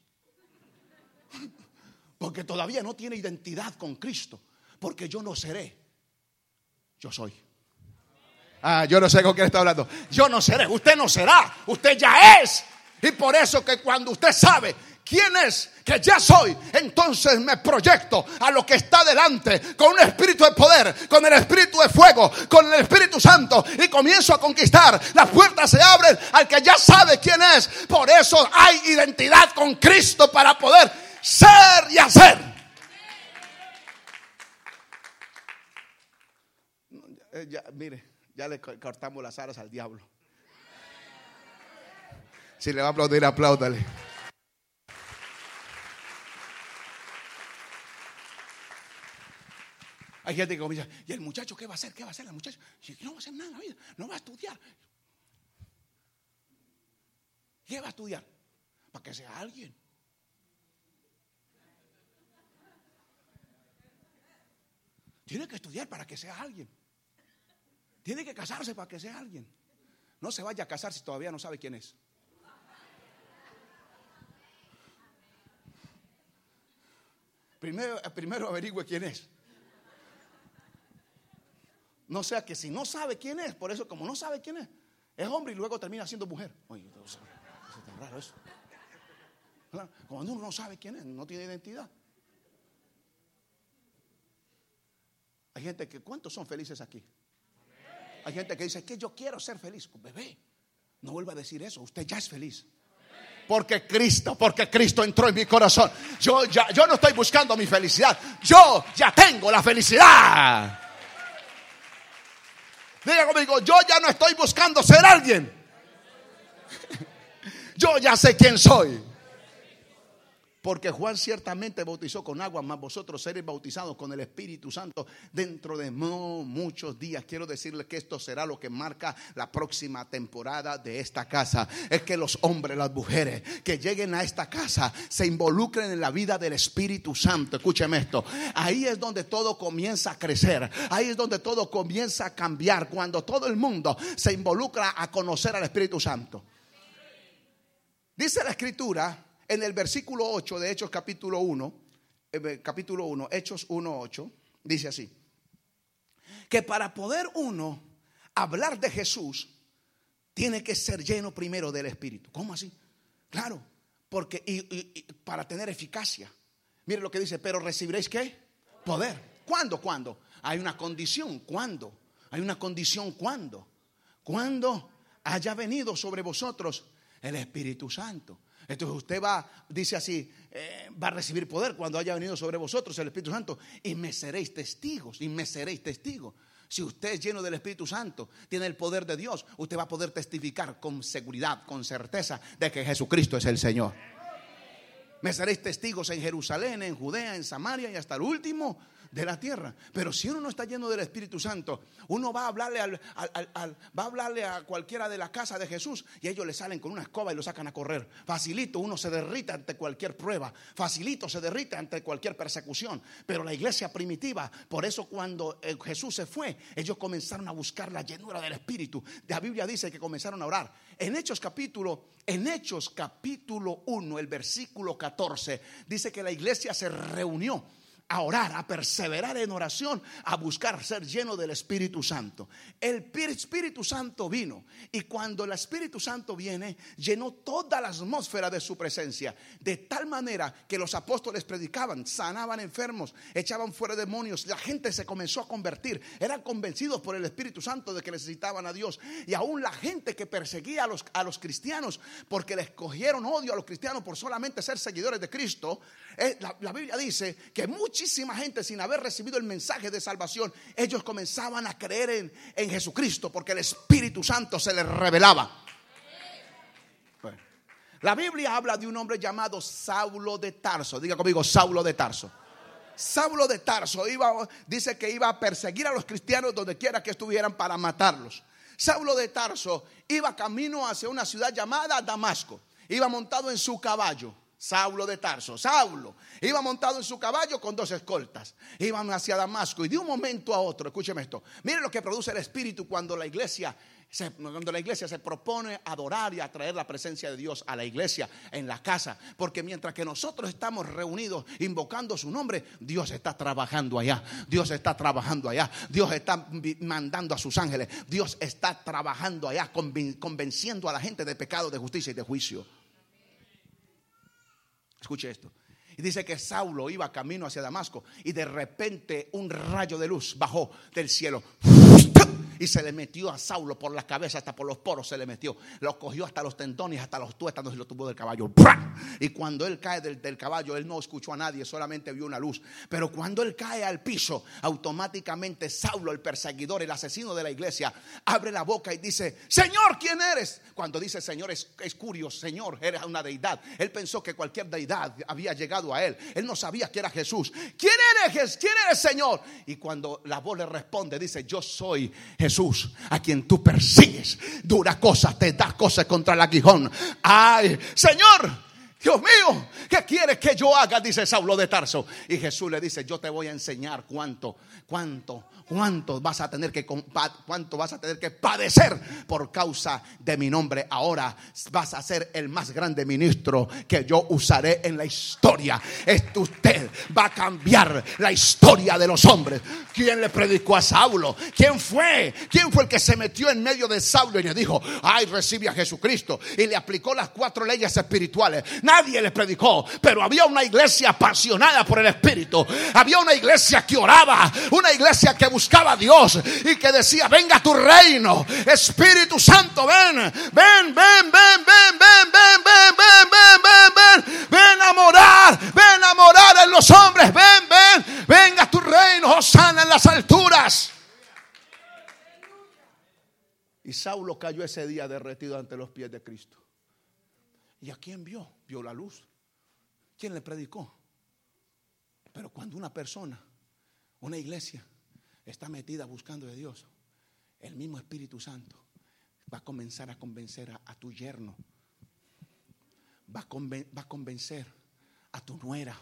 [2.17, 4.41] Porque todavía no tiene identidad con Cristo.
[4.79, 5.77] Porque yo no seré,
[7.01, 7.35] yo soy.
[8.63, 9.89] Ah, yo no sé con quién está hablando.
[10.11, 12.65] Yo no seré, usted no será, usted ya es.
[13.03, 18.27] Y por eso que cuando usted sabe quién es, que ya soy, entonces me proyecto
[18.41, 22.31] a lo que está delante con un espíritu de poder, con el espíritu de fuego,
[22.49, 25.01] con el Espíritu Santo y comienzo a conquistar.
[25.15, 27.69] Las puertas se abren al que ya sabe quién es.
[27.89, 30.91] Por eso hay identidad con Cristo para poder
[31.23, 32.58] ser y hacer.
[37.47, 40.01] Ya, mire, ya le cortamos las alas al diablo.
[42.59, 43.85] Si le va a aplaudir, apláudale.
[50.25, 51.95] Hay gente que comienza, ¿y el muchacho qué va a hacer?
[51.95, 52.59] ¿Qué va a hacer el muchacho?
[53.01, 54.61] no va a hacer nada en la vida, no va a estudiar.
[57.65, 58.25] ¿Qué va a estudiar?
[58.93, 59.75] Para que sea alguien.
[65.25, 66.69] Tiene que estudiar para que sea alguien.
[68.09, 69.47] Tiene que casarse para que sea alguien.
[70.19, 71.95] No se vaya a casar si todavía no sabe quién es.
[77.61, 79.29] Primero, primero averigüe quién es.
[82.09, 84.69] No sea que si no sabe quién es, por eso como no sabe quién es,
[85.15, 86.51] es hombre y luego termina siendo mujer.
[86.69, 87.19] Oye, es
[87.85, 88.33] tan raro eso.
[90.09, 91.91] Cuando uno no sabe quién es, no tiene identidad.
[95.53, 97.05] Hay gente que, ¿cuántos son felices aquí?
[98.29, 99.89] Hay gente que dice que yo quiero ser feliz.
[99.95, 100.37] Bebé,
[101.01, 102.67] no vuelva a decir eso, usted ya es feliz.
[103.47, 105.91] Porque Cristo, porque Cristo entró en mi corazón.
[106.21, 108.19] Yo ya, yo no estoy buscando mi felicidad.
[108.43, 110.79] Yo ya tengo la felicidad.
[113.03, 115.51] Diga conmigo, yo ya no estoy buscando ser alguien.
[117.77, 119.03] Yo ya sé quién soy.
[120.61, 125.77] Porque Juan ciertamente bautizó con agua, mas vosotros seréis bautizados con el Espíritu Santo dentro
[125.77, 127.25] de muchos días.
[127.25, 131.69] Quiero decirles que esto será lo que marca la próxima temporada de esta casa.
[131.89, 136.11] Es que los hombres, las mujeres que lleguen a esta casa se involucren en la
[136.11, 137.59] vida del Espíritu Santo.
[137.59, 138.25] Escúcheme esto.
[138.55, 140.69] Ahí es donde todo comienza a crecer.
[140.91, 142.89] Ahí es donde todo comienza a cambiar.
[142.89, 146.43] Cuando todo el mundo se involucra a conocer al Espíritu Santo.
[148.17, 151.75] Dice la escritura en el versículo 8 de Hechos capítulo 1,
[152.33, 154.31] eh, capítulo 1, Hechos 1, 8,
[154.63, 155.11] dice así,
[156.49, 157.83] que para poder uno
[158.35, 159.49] hablar de Jesús,
[160.35, 162.31] tiene que ser lleno primero del Espíritu.
[162.31, 162.73] ¿Cómo así?
[163.31, 163.61] Claro,
[164.09, 166.31] porque y, para tener eficacia.
[166.87, 168.37] Mire lo que dice, pero recibiréis qué?
[168.85, 169.41] Poder.
[169.45, 169.81] ¿Cuándo?
[169.81, 170.21] ¿Cuándo?
[170.43, 171.41] Hay una condición.
[171.41, 171.93] ¿Cuándo?
[172.31, 173.13] Hay una condición.
[173.13, 173.67] ¿Cuándo?
[174.23, 174.91] Cuando
[175.25, 176.85] haya venido sobre vosotros
[177.21, 178.39] el Espíritu Santo.
[178.69, 182.99] Entonces usted va, dice así, eh, va a recibir poder cuando haya venido sobre vosotros
[182.99, 186.35] el Espíritu Santo y me seréis testigos, y me seréis testigos.
[186.69, 189.89] Si usted es lleno del Espíritu Santo, tiene el poder de Dios, usted va a
[189.89, 193.95] poder testificar con seguridad, con certeza de que Jesucristo es el Señor.
[195.23, 198.79] Me seréis testigos en Jerusalén, en Judea, en Samaria y hasta el último
[199.11, 199.75] de la tierra.
[199.93, 204.03] Pero si uno no está lleno del Espíritu Santo, uno va a hablarle al, va
[204.03, 207.03] a hablarle a cualquiera de la casa de Jesús y ellos le salen con una
[207.03, 208.09] escoba y lo sacan a correr.
[208.27, 210.53] Facilito, uno se derrita ante cualquier prueba.
[210.75, 213.01] Facilito se derrite ante cualquier persecución.
[213.27, 217.93] Pero la iglesia primitiva, por eso cuando eh, Jesús se fue, ellos comenzaron a buscar
[217.93, 219.03] la llenura del Espíritu.
[219.27, 220.73] La Biblia dice que comenzaron a orar.
[220.99, 226.89] En Hechos capítulo, en Hechos capítulo 1, el versículo 14, dice que la iglesia se
[226.89, 227.65] reunió
[228.09, 232.49] a orar, a perseverar en oración, a buscar ser lleno del Espíritu Santo.
[232.81, 238.61] El Espíritu Santo vino y cuando el Espíritu Santo viene, llenó toda la atmósfera de
[238.61, 244.57] su presencia, de tal manera que los apóstoles predicaban, sanaban enfermos, echaban fuera demonios, la
[244.57, 248.73] gente se comenzó a convertir, eran convencidos por el Espíritu Santo de que necesitaban a
[248.73, 253.27] Dios y aún la gente que perseguía a los, a los cristianos porque les cogieron
[253.27, 255.81] odio a los cristianos por solamente ser seguidores de Cristo,
[256.17, 257.67] eh, la, Biblia dice que
[257.99, 262.71] muchísima gente sin haber recibido el mensaje de salvación, ellos comenzaban a creer en, en
[262.71, 265.65] Jesucristo porque el Espíritu Santo se les revelaba.
[268.03, 271.01] la Biblia habla de un hombre llamado Saulo de Tarso.
[271.01, 272.31] Diga conmigo, Saulo de Tarso.
[272.95, 277.11] Saulo de Tarso iba, dice que iba a perseguir a los cristianos donde quiera que
[277.11, 278.45] estuvieran para matarlos.
[278.77, 282.61] Saulo de Tarso iba camino hacia una ciudad llamada Damasco.
[282.89, 284.33] Iba montado en su caballo.
[284.59, 289.85] Saulo de Tarso, Saulo, iba montado en su caballo con dos escoltas, iban hacia Damasco
[289.85, 293.17] y de un momento a otro, escúcheme esto, miren lo que produce el Espíritu cuando
[293.17, 293.77] la iglesia
[294.37, 298.29] cuando la iglesia se propone adorar y atraer la presencia de Dios a la iglesia,
[298.53, 303.99] en la casa, porque mientras que nosotros estamos reunidos invocando su nombre, Dios está trabajando
[303.99, 306.49] allá, Dios está trabajando allá, Dios está
[306.81, 311.79] mandando a sus ángeles, Dios está trabajando allá, convenciendo a la gente de pecado, de
[311.79, 312.67] justicia y de juicio.
[315.01, 315.51] Escuche esto.
[315.97, 320.37] Y dice que Saulo iba camino hacia Damasco y de repente un rayo de luz
[320.39, 321.43] bajó del cielo
[322.59, 325.27] y se le metió a Saulo por la cabeza, hasta por los poros se le
[325.27, 325.57] metió.
[325.81, 328.51] Lo cogió hasta los tendones, hasta los tuétanos y lo tuvo del caballo.
[329.21, 332.61] Y cuando él cae del, caballo, él no escuchó a nadie, solamente vio una luz.
[332.89, 337.93] Pero cuando él cae al piso, automáticamente Saulo, el perseguidor, el asesino de la iglesia,
[338.25, 340.61] abre la boca y dice, Señor, ¿quién eres?
[340.75, 343.61] Cuando dice Señor es, es curioso, Señor, eres una deidad.
[343.79, 346.17] Él pensó que cualquier deidad había llegado a él.
[346.35, 347.53] Él no sabía que era Jesús.
[347.77, 347.93] ¿Quién
[348.27, 348.57] eres?
[348.57, 349.41] ¿Quién eres, Señor?
[349.67, 354.39] Y cuando la voz le responde, dice, yo soy Jesús Jesús, a quien tú persigues,
[354.63, 356.91] dura cosas, te da cosas contra el aguijón.
[357.23, 358.51] Ay, Señor,
[358.99, 360.99] Dios mío, ¿qué quieres que yo haga?
[360.99, 362.07] Dice Saulo de Tarso.
[362.27, 364.57] Y Jesús le dice, yo te voy a enseñar cuánto,
[364.87, 370.37] cuánto cuánto vas a tener que cuánto vas a tener que padecer por causa de
[370.37, 370.87] mi nombre.
[370.91, 371.37] Ahora
[371.71, 375.81] vas a ser el más grande ministro que yo usaré en la historia.
[376.07, 379.61] Esto usted va a cambiar la historia de los hombres.
[379.93, 381.37] ¿Quién le predicó a Saulo?
[381.55, 382.33] ¿Quién fue?
[382.49, 385.69] ¿Quién fue el que se metió en medio de Saulo y le dijo, "Ay, recibe
[385.69, 388.65] a Jesucristo" y le aplicó las cuatro leyes espirituales?
[388.83, 392.65] Nadie le predicó, pero había una iglesia apasionada por el espíritu.
[392.95, 397.63] Había una iglesia que oraba, una iglesia que buscaba a Dios y que decía, venga
[397.63, 404.49] tu reino, Espíritu Santo, ven, ven, ven, ven, ven, ven, ven, ven, ven, ven, ven,
[404.51, 409.83] ven, a morar, ven a morar en los hombres, ven, ven, venga tu reino, sana
[409.83, 410.93] en las alturas.
[413.83, 416.59] Y Saulo cayó ese día derretido ante los pies de Cristo.
[417.81, 418.57] ¿Y a quién vio?
[418.67, 419.27] Vio la luz.
[420.19, 420.99] ¿Quién le predicó?
[422.33, 423.43] Pero cuando una persona,
[424.21, 424.85] una iglesia,
[425.51, 426.87] está metida buscando de Dios,
[427.61, 428.77] el mismo Espíritu Santo
[429.53, 431.57] va a comenzar a convencer a, tu yerno,
[433.35, 434.67] va a, convencer
[435.33, 435.99] a tu nuera,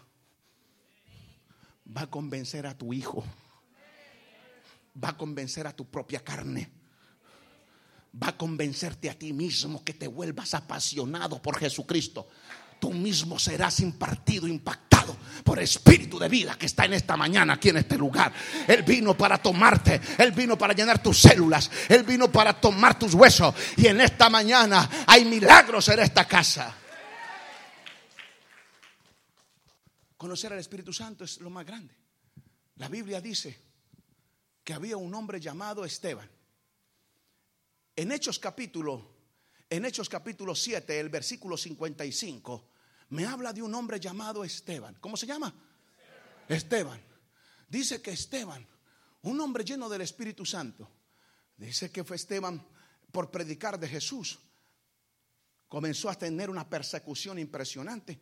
[1.95, 3.23] va a convencer a tu hijo,
[5.01, 6.71] va a convencer a tu propia carne.
[8.19, 12.27] Va a convencerte a ti mismo que te vuelvas apasionado por Jesucristo.
[12.79, 14.86] Tú mismo serás impartido, impactado
[15.43, 18.33] por espíritu de vida que está en esta mañana aquí en este lugar.
[18.67, 23.13] Él vino para tomarte, Él vino para llenar tus células, Él vino para tomar tus
[23.13, 23.53] huesos.
[23.77, 26.75] Y en esta mañana hay milagros en esta casa.
[30.17, 31.95] Conocer al Espíritu Santo es lo más grande.
[32.77, 33.59] La Biblia dice
[34.63, 36.29] que había un hombre llamado Esteban.
[37.95, 39.15] En Hechos capítulo,
[39.69, 42.69] en Hechos capítulo 7, el versículo 55,
[43.09, 44.95] me habla de un hombre llamado Esteban.
[44.99, 45.53] ¿Cómo se llama?
[46.47, 47.01] Esteban.
[47.67, 48.65] Dice que Esteban,
[49.23, 50.89] un hombre lleno del Espíritu Santo,
[51.57, 52.65] dice que fue Esteban
[53.11, 54.39] por predicar de Jesús.
[55.67, 58.19] Comenzó a tener una persecución impresionante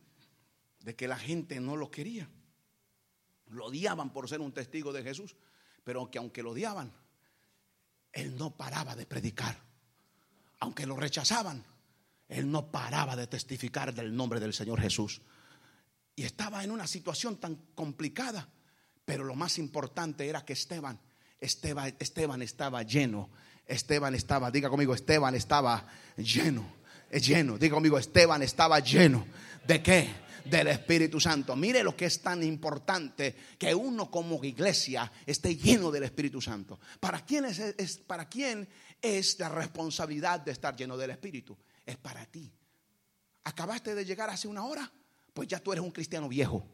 [0.80, 2.30] de que la gente no lo quería.
[3.48, 5.36] Lo odiaban por ser un testigo de Jesús,
[5.84, 6.92] pero que aunque lo odiaban,
[8.12, 9.60] él no paraba de predicar.
[10.60, 11.64] Aunque lo rechazaban,
[12.28, 15.22] él no paraba de testificar del nombre del Señor Jesús.
[16.16, 18.50] Y estaba en una situación tan complicada.
[19.04, 21.00] Pero lo más importante era que Esteban,
[21.40, 23.30] Esteban, Esteban estaba lleno.
[23.68, 25.86] Esteban estaba, diga conmigo, Esteban estaba
[26.18, 26.66] lleno.
[27.12, 29.26] Lleno, diga conmigo, Esteban estaba lleno.
[29.68, 30.26] ¿De qué?
[30.46, 31.56] del Espíritu Santo.
[31.56, 36.80] Mire lo que es tan importante que uno como iglesia esté lleno del Espíritu Santo.
[37.00, 38.68] ¿Para quién es, para quién
[39.02, 41.58] es la responsabilidad de estar lleno del Espíritu?
[41.86, 42.52] Es para ti.
[43.44, 44.92] Acabaste de llegar hace una hora,
[45.34, 46.66] pues ya tú eres un cristiano viejo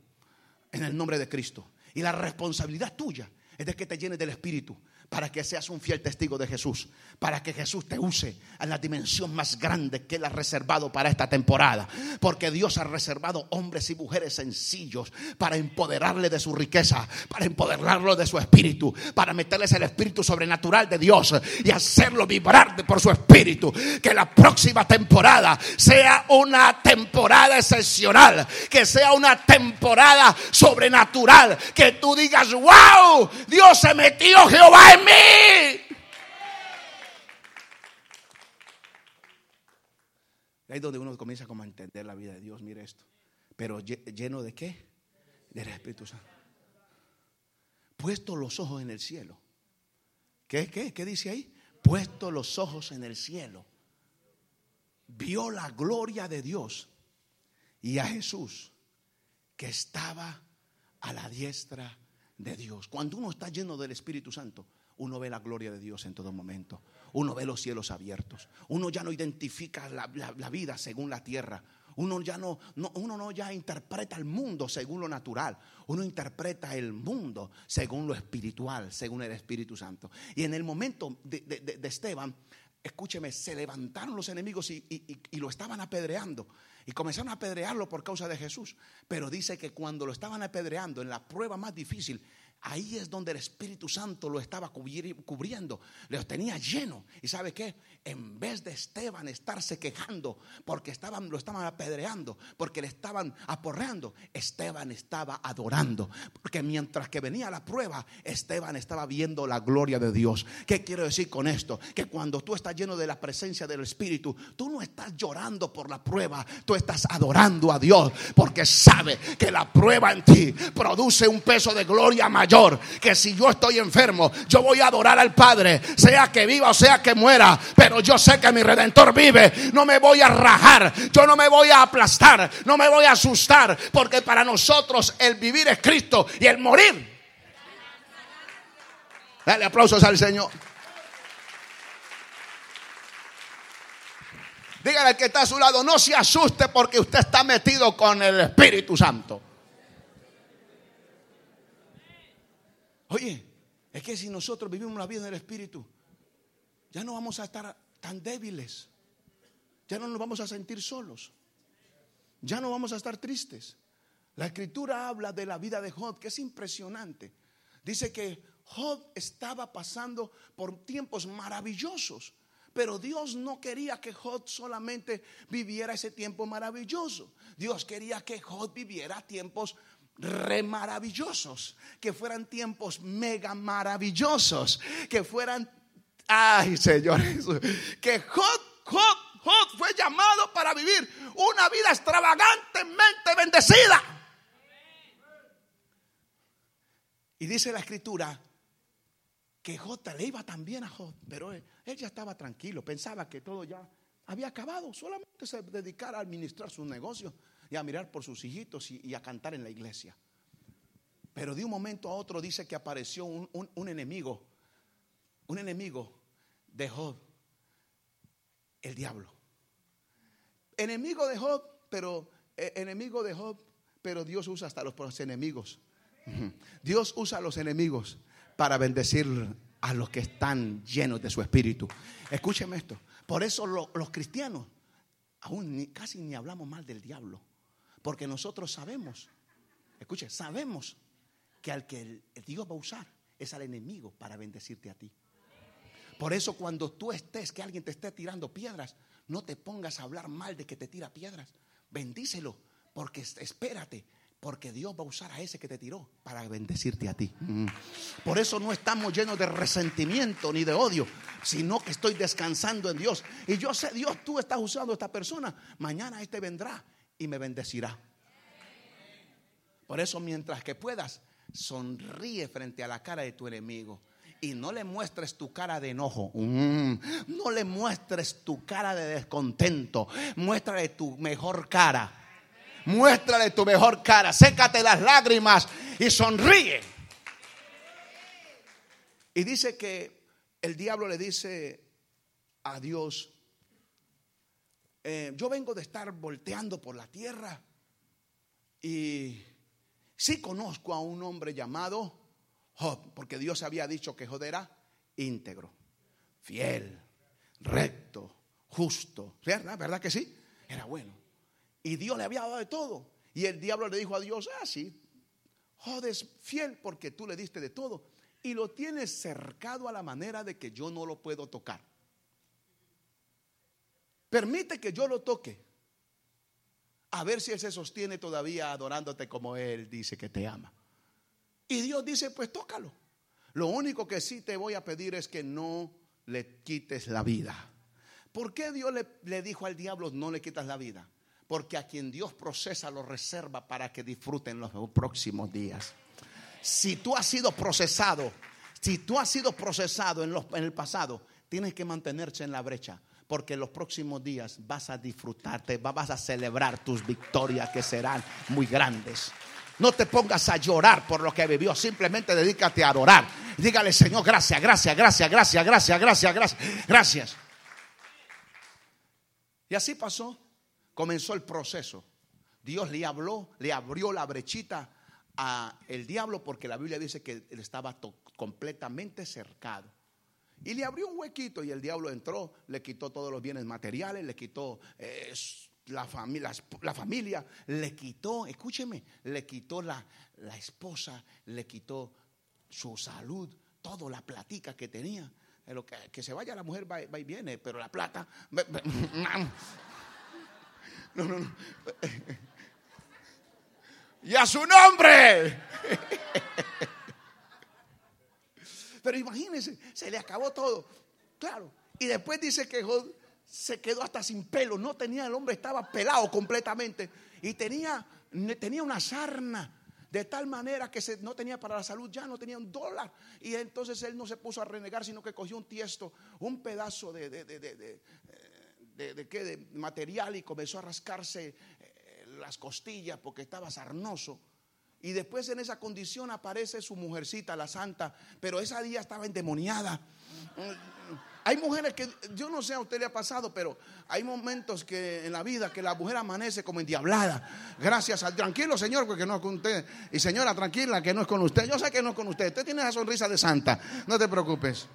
[0.71, 1.71] en el nombre de Cristo.
[1.93, 4.77] Y la responsabilidad tuya es de que te llenes del Espíritu
[5.09, 6.87] para que seas un fiel testigo de Jesús,
[7.21, 11.07] para que Jesús te use a la dimensión más grande que Él ha reservado para
[11.07, 11.87] esta temporada.
[12.19, 18.15] Porque Dios ha reservado hombres y mujeres sencillos para empoderarle de su riqueza, para empoderarlo
[18.15, 23.11] de su espíritu, para meterles el espíritu sobrenatural de Dios y hacerlo vibrar por su
[23.11, 23.71] espíritu.
[24.01, 32.15] Que la próxima temporada sea una temporada excepcional, que sea una temporada sobrenatural, que tú
[32.15, 35.80] digas, wow, Dios se metió Jehová en mí.
[40.71, 42.61] Ahí es donde uno comienza como a entender la vida de Dios.
[42.61, 43.03] Mire esto.
[43.57, 44.87] Pero lleno de qué?
[45.49, 46.25] Del Espíritu Santo.
[47.97, 49.37] Puesto los ojos en el cielo.
[50.47, 51.53] ¿Qué, qué, qué dice ahí?
[51.81, 53.65] Puesto los ojos en el cielo.
[55.07, 56.87] Vio la gloria de Dios
[57.81, 58.71] y a Jesús
[59.57, 60.41] que estaba
[61.01, 61.97] a la diestra
[62.37, 62.87] de Dios.
[62.87, 64.65] Cuando uno está lleno del Espíritu Santo,
[64.99, 66.81] uno ve la gloria de Dios en todo momento.
[67.13, 68.47] Uno ve los cielos abiertos.
[68.69, 71.63] Uno ya no identifica la, vida según la tierra.
[71.97, 72.59] Uno ya no,
[72.93, 75.57] uno no ya interpreta el mundo según lo natural.
[75.87, 80.09] Uno interpreta el mundo según lo espiritual, según el Espíritu Santo.
[80.35, 82.33] Y en el momento de, Esteban,
[82.81, 86.47] escúcheme, se levantaron los enemigos y, y, lo estaban apedreando.
[86.85, 88.75] Y comenzaron a apedrearlo por causa de Jesús.
[89.07, 92.21] Pero dice que cuando lo estaban apedreando en la prueba más difícil,
[92.63, 97.05] Ahí es donde el Espíritu Santo lo estaba cubriendo, lo tenía lleno.
[97.19, 97.73] ¿Y sabe qué?
[98.05, 104.13] En vez de Esteban estarse quejando porque estaban, lo estaban apedreando, porque le estaban aporreando,
[104.31, 106.11] Esteban estaba adorando.
[106.39, 110.45] Porque mientras que venía la prueba, Esteban estaba viendo la gloria de Dios.
[110.67, 111.79] ¿Qué quiero decir con esto?
[111.95, 115.89] Que cuando tú estás lleno de la presencia del Espíritu, tú no estás llorando por
[115.89, 121.27] la prueba, tú estás adorando a Dios porque sabe que la prueba en ti produce
[121.27, 122.50] un peso de gloria mayor
[122.99, 126.73] que si yo estoy enfermo, yo voy a adorar al Padre, sea que viva o
[126.73, 130.93] sea que muera, pero yo sé que mi redentor vive, no me voy a rajar,
[131.11, 135.35] yo no me voy a aplastar, no me voy a asustar, porque para nosotros el
[135.35, 137.09] vivir es Cristo y el morir.
[139.45, 140.51] Dale aplausos al Señor.
[144.83, 148.21] Dígale al que está a su lado, no se asuste porque usted está metido con
[148.21, 149.50] el Espíritu Santo.
[153.11, 153.45] Oye,
[153.91, 155.85] es que si nosotros vivimos la vida del Espíritu,
[156.91, 158.87] ya no vamos a estar tan débiles.
[159.85, 161.33] Ya no nos vamos a sentir solos.
[162.39, 163.75] Ya no vamos a estar tristes.
[164.37, 167.33] La escritura habla de la vida de Job, que es impresionante.
[167.83, 172.33] Dice que Job estaba pasando por tiempos maravillosos,
[172.71, 177.33] pero Dios no quería que Job solamente viviera ese tiempo maravilloso.
[177.57, 179.75] Dios quería que Job viviera tiempos
[180.21, 185.69] re maravillosos, que fueran tiempos mega maravillosos, que fueran,
[186.27, 187.21] ay Señor
[187.99, 194.01] que Job, Job, Job fue llamado para vivir una vida extravagantemente bendecida.
[197.39, 198.39] Y dice la escritura
[199.63, 203.63] que Job le iba también a Job, pero él, ya estaba tranquilo, pensaba que todo
[203.63, 203.81] ya
[204.27, 207.33] había acabado, solamente se dedicara a administrar su negocio
[207.71, 210.15] y a mirar por sus hijitos y, a cantar en la iglesia.
[211.33, 214.45] Pero de un momento a otro dice que apareció un, enemigo,
[215.47, 216.21] un enemigo
[216.67, 217.15] de Job,
[218.81, 219.33] el diablo.
[220.75, 223.57] Enemigo de Job, pero eh, enemigo de Job,
[224.01, 225.79] pero Dios usa hasta los, enemigos.
[226.83, 228.17] Dios usa a los enemigos
[228.57, 229.27] para bendecir
[229.79, 231.87] a los que están llenos de su espíritu.
[232.29, 232.99] Escúcheme esto.
[233.25, 234.67] Por eso los cristianos,
[235.39, 237.39] aún casi ni hablamos mal del diablo.
[238.01, 239.29] Porque nosotros sabemos,
[239.99, 240.97] escuche, sabemos
[241.61, 245.11] que al que el, Dios va a usar es al enemigo para bendecirte a ti.
[246.17, 248.95] Por eso cuando tú estés, que alguien te esté tirando piedras,
[249.27, 251.53] no te pongas a hablar mal de que te tira piedras.
[251.89, 252.55] Bendícelo,
[252.93, 254.05] porque espérate,
[254.39, 257.31] porque Dios va a usar a ese que te tiró para bendecirte a ti.
[258.23, 261.07] Por eso no estamos llenos de resentimiento ni de odio,
[261.43, 263.23] sino que estoy descansando en Dios.
[263.47, 266.83] Y yo sé, Dios, tú estás usando a esta persona, mañana este vendrá
[267.21, 267.99] y me bendecirá.
[269.85, 271.21] Por eso mientras que puedas,
[271.53, 274.01] sonríe frente a la cara de tu enemigo.
[274.41, 276.31] Y no le muestres tu cara de enojo.
[276.33, 276.95] Mm.
[277.27, 280.07] no le muestres tu cara de descontento.
[280.37, 282.11] Muéstrale tu mejor cara.
[282.85, 284.33] Muéstrale tu mejor cara.
[284.33, 285.67] Sécate las lágrimas
[285.99, 286.81] y sonríe.
[289.35, 290.23] Y dice que
[290.59, 291.83] el diablo le dice
[292.63, 293.29] a Dios,
[295.03, 297.61] eh, yo vengo de estar volteando por la tierra
[298.81, 299.41] y
[300.15, 302.19] sí conozco a un hombre llamado
[302.73, 304.69] Job, porque Dios había dicho que Job era
[305.15, 305.71] íntegro,
[306.41, 306.99] fiel,
[307.59, 308.35] recto,
[308.69, 309.37] justo.
[309.45, 309.77] ¿Verdad?
[309.77, 310.35] ¿Verdad que sí?
[310.67, 311.13] Era bueno.
[311.83, 313.09] Y Dios le había dado de todo.
[313.33, 314.99] Y el diablo le dijo a Dios, ah, sí,
[315.77, 318.03] Job es fiel porque tú le diste de todo.
[318.43, 321.83] Y lo tienes cercado a la manera de que yo no lo puedo tocar.
[324.31, 325.61] Permite que yo lo toque.
[327.11, 330.71] A ver si Él se sostiene todavía adorándote como Él dice que te ama.
[331.67, 332.93] Y Dios dice, pues tócalo.
[333.51, 335.91] Lo único que sí te voy a pedir es que no
[336.27, 337.53] le quites la vida.
[338.31, 341.09] ¿Por qué Dios le, dijo al diablo no le quitas la vida?
[341.45, 345.91] Porque a quien Dios procesa lo reserva para que disfruten los próximos días.
[346.61, 348.31] Si tú has sido procesado,
[348.79, 353.01] si tú has sido procesado en, en el pasado, tienes que mantenerse en la brecha
[353.31, 358.65] porque los próximos días vas a disfrutarte, vas a celebrar tus victorias que serán muy
[358.65, 359.31] grandes.
[359.79, 363.25] No te pongas a llorar por lo que vivió, simplemente dedícate a adorar.
[363.57, 367.37] Dígale, Señor, gracias, gracias, gracias, gracias, gracias, gracias, gracias, gracias.
[369.69, 370.37] Y así pasó.
[370.93, 372.03] Comenzó el proceso.
[372.61, 374.89] Dios le habló, le abrió la brechita
[375.37, 377.97] a el diablo porque la Biblia dice que él estaba
[378.35, 379.89] completamente cercado.
[380.63, 384.23] Y le abrió un huequito y el diablo entró, le quitó todos los bienes materiales,
[384.23, 385.33] le quitó eh,
[385.87, 390.05] la, familia, le quitó, escúcheme, le quitó la,
[390.37, 392.13] la esposa, le quitó
[392.69, 393.49] su salud,
[393.81, 395.31] toda la platica que tenía.
[396.11, 398.27] Que, se vaya la mujer va, y viene, pero la plata.
[401.13, 401.55] No, no, no.
[404.23, 405.57] Y a su nombre.
[409.01, 410.87] Pero imagínense, se le acabó todo.
[411.39, 411.71] Claro.
[411.99, 412.85] Y después dice que
[413.45, 414.77] se quedó hasta sin pelo.
[414.77, 417.09] No tenía, el hombre estaba pelado completamente.
[417.41, 418.05] Y tenía,
[418.59, 419.77] tenía una sarna.
[420.09, 423.11] De tal manera que no tenía para la salud, ya no tenía un dólar.
[423.39, 427.13] Y entonces él no se puso a renegar, sino que cogió un tiesto, un pedazo
[427.13, 433.71] de, de, de, de, de material y comenzó a rascarse eh, las costillas porque estaba
[433.71, 434.39] sarnoso.
[435.03, 439.99] Y después en esa condición aparece su mujercita, la santa, pero esa día estaba endemoniada.
[441.43, 443.77] Hay mujeres que, yo no sé a usted le ha pasado, pero
[444.07, 447.75] hay momentos que en la vida que la mujer amanece como endiablada.
[447.79, 449.83] Gracias al tranquilo, señor, porque no es con usted.
[450.11, 451.67] Y señora, tranquila, que no es con usted.
[451.67, 452.47] Yo sé que no es con usted.
[452.47, 453.79] Usted tiene esa sonrisa de santa.
[454.05, 454.87] No te preocupes.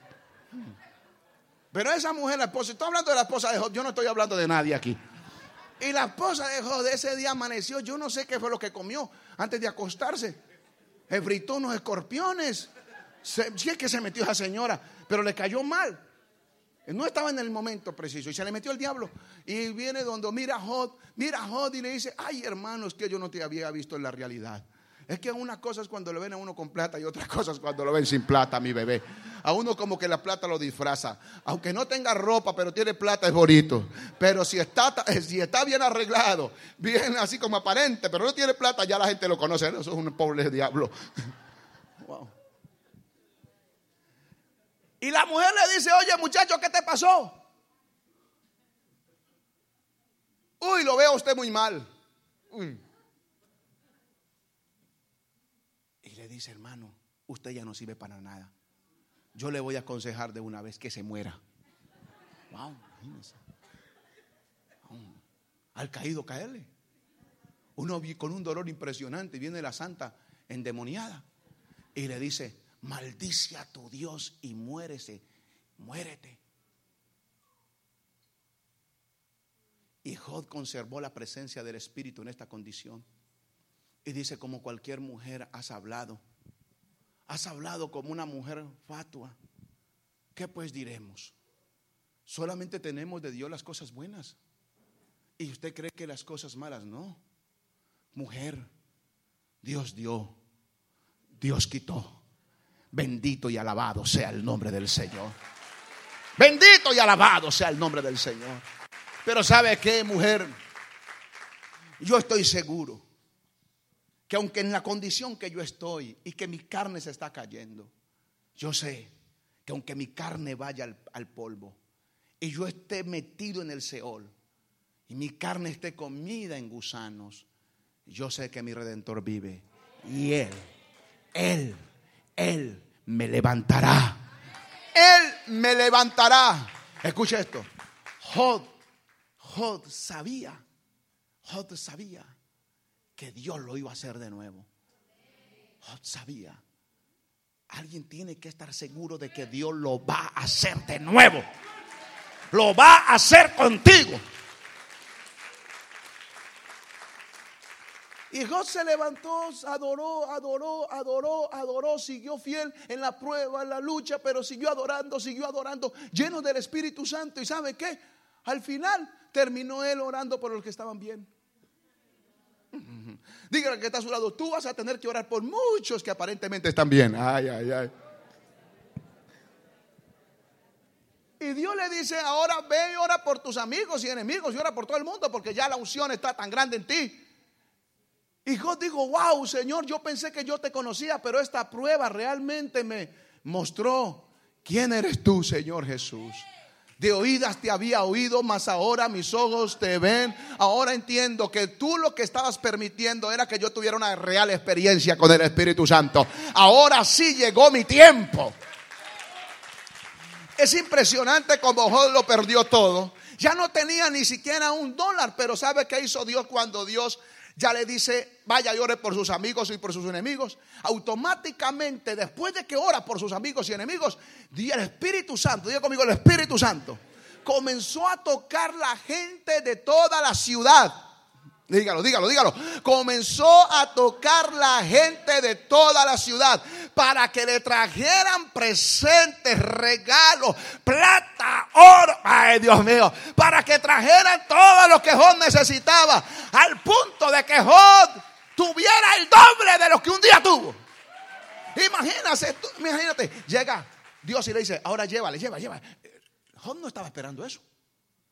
[1.73, 4.07] Pero esa mujer, la esposa, estoy hablando de la esposa de Job, yo no estoy
[4.07, 4.97] hablando de nadie aquí.
[5.81, 8.73] Y la esposa de Job ese día amaneció, yo no sé qué fue lo que
[8.73, 10.35] comió antes de acostarse.
[11.09, 12.71] Fritó unos escorpiones.
[13.23, 15.99] Si es que se metió esa señora, pero le cayó mal.
[16.87, 19.11] No estaba en el momento preciso y se le metió el diablo.
[19.45, 23.09] Y viene donde mira a Jod, mira a Jod y le dice, ay hermanos, que
[23.09, 24.65] yo no te había visto en la realidad.
[25.09, 27.53] Es que una cosa es cuando lo ven a uno con plata y otra cosa
[27.53, 29.03] es cuando lo ven sin plata, mi bebé.
[29.45, 31.19] A uno como que la plata lo disfraza.
[31.45, 33.89] Aunque no tenga ropa, pero tiene plata, es bonito.
[34.19, 38.85] Pero si está, si está bien arreglado, bien así como aparente, pero no tiene plata,
[38.85, 39.69] ya la gente lo conoce.
[39.69, 40.91] Eso es un pobre diablo.
[44.99, 47.33] Y la mujer le dice, oye muchacho, ¿qué te pasó?
[50.59, 51.87] Uy, lo veo usted muy mal.
[52.51, 52.81] Uy.
[56.37, 56.95] Dice, hermano,
[57.27, 58.53] usted ya no sirve para nada.
[59.35, 61.41] Yo le voy a aconsejar de una vez que se muera.
[62.53, 62.75] Wow,
[65.75, 66.67] Al caído caerle.
[67.75, 70.17] Uno con un dolor impresionante viene la santa
[70.49, 71.25] endemoniada
[71.95, 75.23] y le dice, maldice a tu Dios y muérese,
[75.79, 76.39] muérete.
[80.03, 83.05] Y Jod conservó la presencia del Espíritu en esta condición.
[84.07, 86.21] Y dice, como cualquier mujer has hablado.
[87.27, 89.37] Has hablado como una mujer fatua.
[90.33, 91.35] ¿Qué pues diremos?
[92.25, 94.37] Solamente tenemos de Dios las cosas buenas.
[95.39, 97.19] Y usted cree que las cosas malas no.
[98.15, 98.65] Mujer,
[99.61, 100.37] Dios dio,
[101.41, 102.23] Dios quitó.
[102.93, 105.33] Bendito y alabado sea el nombre del Señor.
[106.39, 108.63] Bendito y alabado sea el nombre del Señor.
[109.25, 110.47] Pero ¿sabe qué, mujer?
[111.99, 113.06] Yo estoy seguro
[114.29, 117.91] que aunque en la condición que yo estoy y que mi carne se está cayendo,
[118.55, 119.09] yo sé
[119.65, 121.77] que aunque mi carne vaya al, polvo
[122.41, 124.31] y yo esté metido en el Seol
[125.09, 127.47] y mi carne esté comida en gusanos,
[128.05, 129.63] yo sé que mi redentor vive
[130.09, 130.51] y él,
[131.35, 131.77] él,
[132.35, 134.17] él me levantará.
[134.95, 136.67] Él me levantará.
[137.03, 137.65] Escucha esto.
[138.21, 138.63] Jod,
[139.37, 140.59] Jod sabía,
[141.43, 142.36] Jod sabía
[143.17, 144.67] que Dios lo iba a hacer de nuevo.
[145.89, 146.63] Oh, sabía.
[147.69, 151.43] Alguien tiene que estar seguro de que Dios lo va a hacer de nuevo.
[152.53, 154.21] Lo va a hacer contigo.
[158.33, 163.81] Y Dios se levantó, adoró, adoró, adoró, adoró, siguió fiel en la prueba, en la
[163.81, 167.41] lucha, pero siguió adorando, siguió adorando, lleno del Espíritu Santo.
[167.41, 167.99] ¿Y sabe qué?
[168.45, 171.27] Al final terminó él orando por los que estaban bien.
[173.51, 176.11] Dígale que está a su lado, tú vas a tener que orar por muchos que
[176.11, 177.15] aparentemente están bien.
[177.17, 177.91] Ay, ay, ay.
[181.39, 184.75] Y Dios le dice, ahora ve y ora por tus amigos y enemigos y ora
[184.75, 187.23] por todo el mundo porque ya la unción está tan grande en ti.
[188.45, 192.85] Y Dios dijo, wow, Señor, yo pensé que yo te conocía, pero esta prueba realmente
[192.85, 193.11] me
[193.43, 194.29] mostró
[194.63, 196.33] quién eres tú, Señor Jesús.
[196.99, 200.35] De oídas te había oído, mas ahora mis ojos te ven.
[200.59, 205.17] Ahora entiendo que tú lo que estabas permitiendo era que yo tuviera una real experiencia
[205.19, 206.27] con el Espíritu Santo.
[206.55, 208.55] Ahora sí llegó mi tiempo.
[210.57, 213.13] Es impresionante como Job lo perdió todo.
[213.37, 217.19] Ya no tenía ni siquiera un dólar, pero ¿sabe qué hizo Dios cuando Dios
[217.57, 220.59] ya le dice, vaya y ore por sus amigos y por sus enemigos?
[220.83, 224.19] Automáticamente, después de que ora por sus amigos y enemigos,
[224.55, 226.99] el Espíritu Santo, diga conmigo el Espíritu Santo,
[227.43, 231.06] comenzó a tocar la gente de toda la ciudad
[231.69, 232.55] Dígalo, dígalo, dígalo.
[232.83, 236.63] Comenzó a tocar la gente de toda la ciudad
[236.95, 240.55] para que le trajeran presentes, regalos,
[240.85, 242.19] plata, oro.
[242.23, 243.13] Ay, Dios mío.
[243.35, 246.23] Para que trajeran todo lo que Job necesitaba.
[246.53, 248.11] Al punto de que Job
[248.55, 250.73] tuviera el doble de lo que un día tuvo.
[251.85, 253.45] Imagínate, imagínate.
[253.49, 253.85] Llega
[254.23, 255.83] Dios y le dice, ahora llévale, llévale, llévale.
[256.59, 257.61] Job no estaba esperando eso.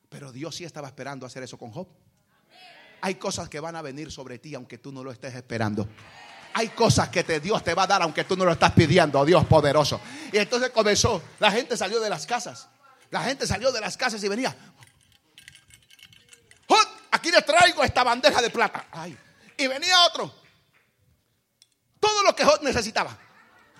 [0.08, 1.88] Pero Dios sí estaba esperando hacer eso con Job.
[3.04, 5.86] Hay cosas que van a venir sobre ti aunque tú no lo estés esperando.
[6.54, 9.20] Hay cosas que te, Dios te va a dar aunque tú no lo estás pidiendo,
[9.20, 10.00] oh Dios poderoso.
[10.32, 12.66] Y entonces comenzó, la gente salió de las casas.
[13.10, 14.56] La gente salió de las casas y venía.
[17.10, 18.86] Aquí les traigo esta bandeja de plata.
[19.58, 20.34] Y venía otro.
[22.00, 23.18] Todo lo que Jod necesitaba.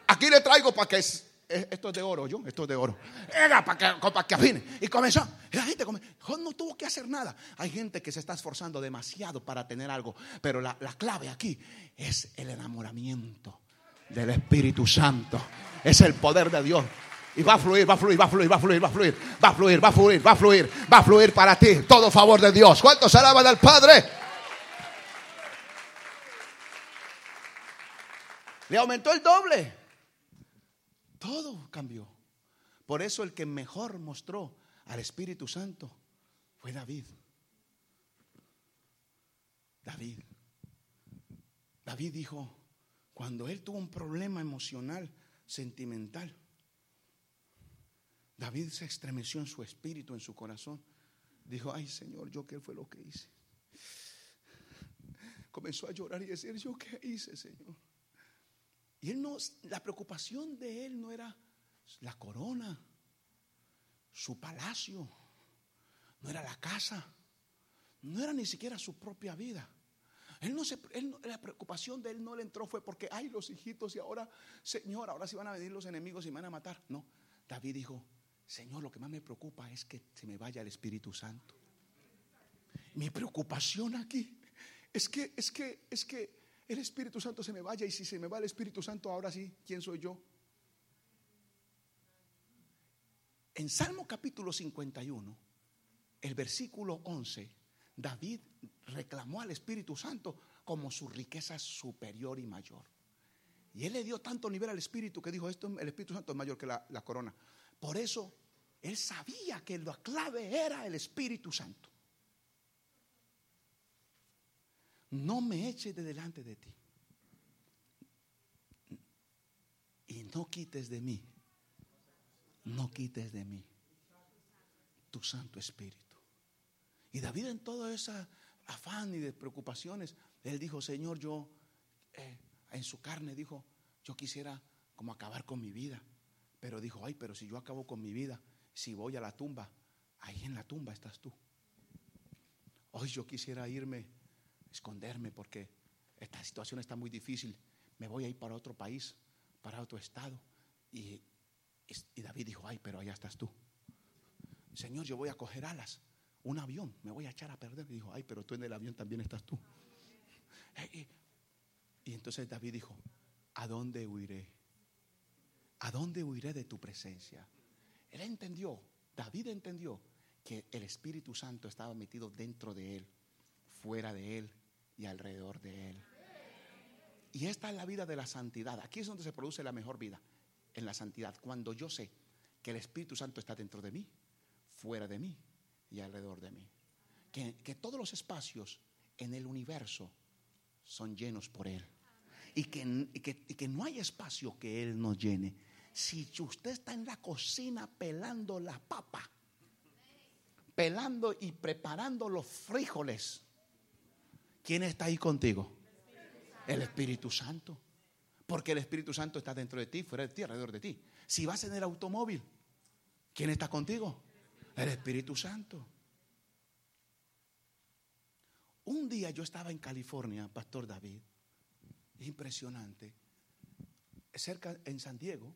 [0.07, 1.03] Aquí le traigo para que
[1.49, 2.97] esto es de oro, yo, esto es de oro.
[3.35, 4.63] Era para que, para que afine.
[4.81, 5.27] Y comenzó.
[5.53, 7.35] la gente no tuvo que hacer nada.
[7.59, 10.15] Hay gente que se está esforzando demasiado para tener algo.
[10.41, 11.59] Pero la, la clave aquí
[11.97, 13.61] es el enamoramiento
[14.09, 15.41] del Espíritu Santo.
[15.83, 16.85] Es el poder de Dios.
[17.37, 18.91] Y va a fluir, va a fluir, va a fluir, va a fluir, va a
[18.91, 21.83] fluir, va a fluir, va a fluir, va a fluir, va a fluir para ti.
[21.87, 22.81] Todo favor de Dios.
[22.81, 24.05] ¿Cuántos alaban al Padre?
[28.69, 29.84] Le aumentó el doble.
[31.25, 32.07] Todo cambió.
[32.85, 35.91] Por eso el que mejor mostró al Espíritu Santo
[36.59, 37.07] fue David.
[39.83, 40.21] David.
[41.83, 42.55] David dijo,
[43.15, 45.11] cuando él tuvo un problema emocional,
[45.47, 46.37] sentimental,
[48.37, 50.85] David se estremeció en su espíritu, en su corazón.
[51.47, 53.31] Dijo, ay Señor, yo qué fue lo que hice.
[55.51, 57.75] Comenzó a llorar y decir, yo qué hice, Señor.
[59.05, 61.37] Y él no, la preocupación de él no era
[62.01, 62.83] la corona,
[64.11, 65.07] su palacio,
[66.23, 67.15] no era la casa,
[68.01, 69.71] no era ni siquiera su propia vida.
[70.41, 70.79] Él no se,
[71.25, 74.27] la preocupación de él no le entró fue porque, ay, los hijitos y ahora,
[74.63, 76.83] Señor, ahora sí van a venir los enemigos y me van a matar.
[76.89, 77.05] No,
[77.47, 78.03] David dijo,
[78.47, 81.55] Señor, lo que más me preocupa es que se me vaya el Espíritu Santo.
[82.95, 84.41] Mi preocupación aquí
[84.95, 88.19] es que, es que, es que el Espíritu Santo se me vaya y si se
[88.19, 90.21] me va el Espíritu Santo, ahora sí, ¿quién soy yo?
[93.55, 95.39] En Salmo capítulo 51,
[96.23, 97.53] el versículo 11,
[97.97, 98.41] David
[98.87, 102.85] reclamó al Espíritu Santo como su riqueza superior y mayor.
[103.75, 106.37] Y él le dio tanto nivel al Espíritu que dijo, esto, el Espíritu Santo es
[106.37, 107.35] mayor que la, la corona.
[107.79, 108.35] Por eso,
[108.81, 111.94] él sabía que la clave era el Espíritu Santo.
[115.15, 116.75] No me eches de delante de ti.
[120.09, 121.23] Y no quites de mí,
[122.65, 123.65] no quites de mí
[125.11, 125.99] tu Santo Espíritu.
[127.13, 128.13] Y David en todo ese
[128.67, 131.49] afán y de preocupaciones, él dijo, Señor, yo
[132.13, 132.39] eh,
[132.73, 133.65] en su carne dijo,
[134.03, 134.61] yo quisiera
[134.97, 136.03] como acabar con mi vida.
[136.59, 138.41] Pero dijo, ay, pero si yo acabo con mi vida,
[138.73, 139.71] si voy a la tumba,
[140.21, 141.33] ahí en la tumba estás tú.
[142.91, 144.07] Hoy yo quisiera irme
[144.75, 145.69] esconderme porque
[146.19, 147.57] esta situación está muy difícil.
[147.99, 149.15] Me voy a ir para otro país,
[149.63, 150.39] para otro estado.
[150.93, 151.23] Y,
[152.17, 153.49] David dijo, ay, pero allá estás tú.
[154.75, 156.01] Señor, yo voy a coger alas,
[156.43, 157.87] un avión, me voy a echar a perder.
[157.89, 159.59] Y dijo, ay, pero tú en el avión también estás tú.
[162.05, 162.97] y entonces David dijo,
[163.55, 164.51] ¿a dónde huiré?
[165.81, 167.47] ¿A dónde huiré de tu presencia?
[168.11, 168.81] Él entendió,
[169.17, 170.01] David entendió
[170.43, 173.07] que el Espíritu Santo estaba metido dentro de él,
[173.81, 174.51] fuera de él,
[174.97, 176.03] y alrededor de Él.
[177.33, 178.79] Y esta es la vida de la santidad.
[178.81, 180.21] Aquí es donde se produce la mejor vida,
[180.73, 181.35] en la santidad.
[181.41, 182.11] Cuando yo sé
[182.63, 184.07] que el Espíritu Santo está dentro de mí,
[184.69, 185.37] fuera de mí
[185.91, 186.69] y alrededor de mí.
[187.33, 188.79] Que, todos los espacios
[189.19, 190.11] en el universo
[190.85, 191.85] son llenos por Él.
[192.55, 193.09] Y que,
[193.57, 195.57] que, no hay espacio que Él no llene.
[195.93, 199.29] Si usted está en la cocina pelando la papa,
[200.77, 203.43] pelando y preparando los frijoles,
[204.65, 205.71] ¿quién está ahí contigo?
[206.67, 207.79] El Espíritu Santo.
[208.47, 211.01] Porque el Espíritu Santo está dentro de ti, fuera de ti, alrededor de ti.
[211.27, 212.43] Si vas en el automóvil,
[213.33, 214.23] ¿quién está contigo?
[214.77, 215.87] El Espíritu Santo.
[218.87, 221.21] Un día yo estaba en California, Pastor David,
[222.19, 223.15] impresionante,
[224.35, 225.55] cerca en San Diego,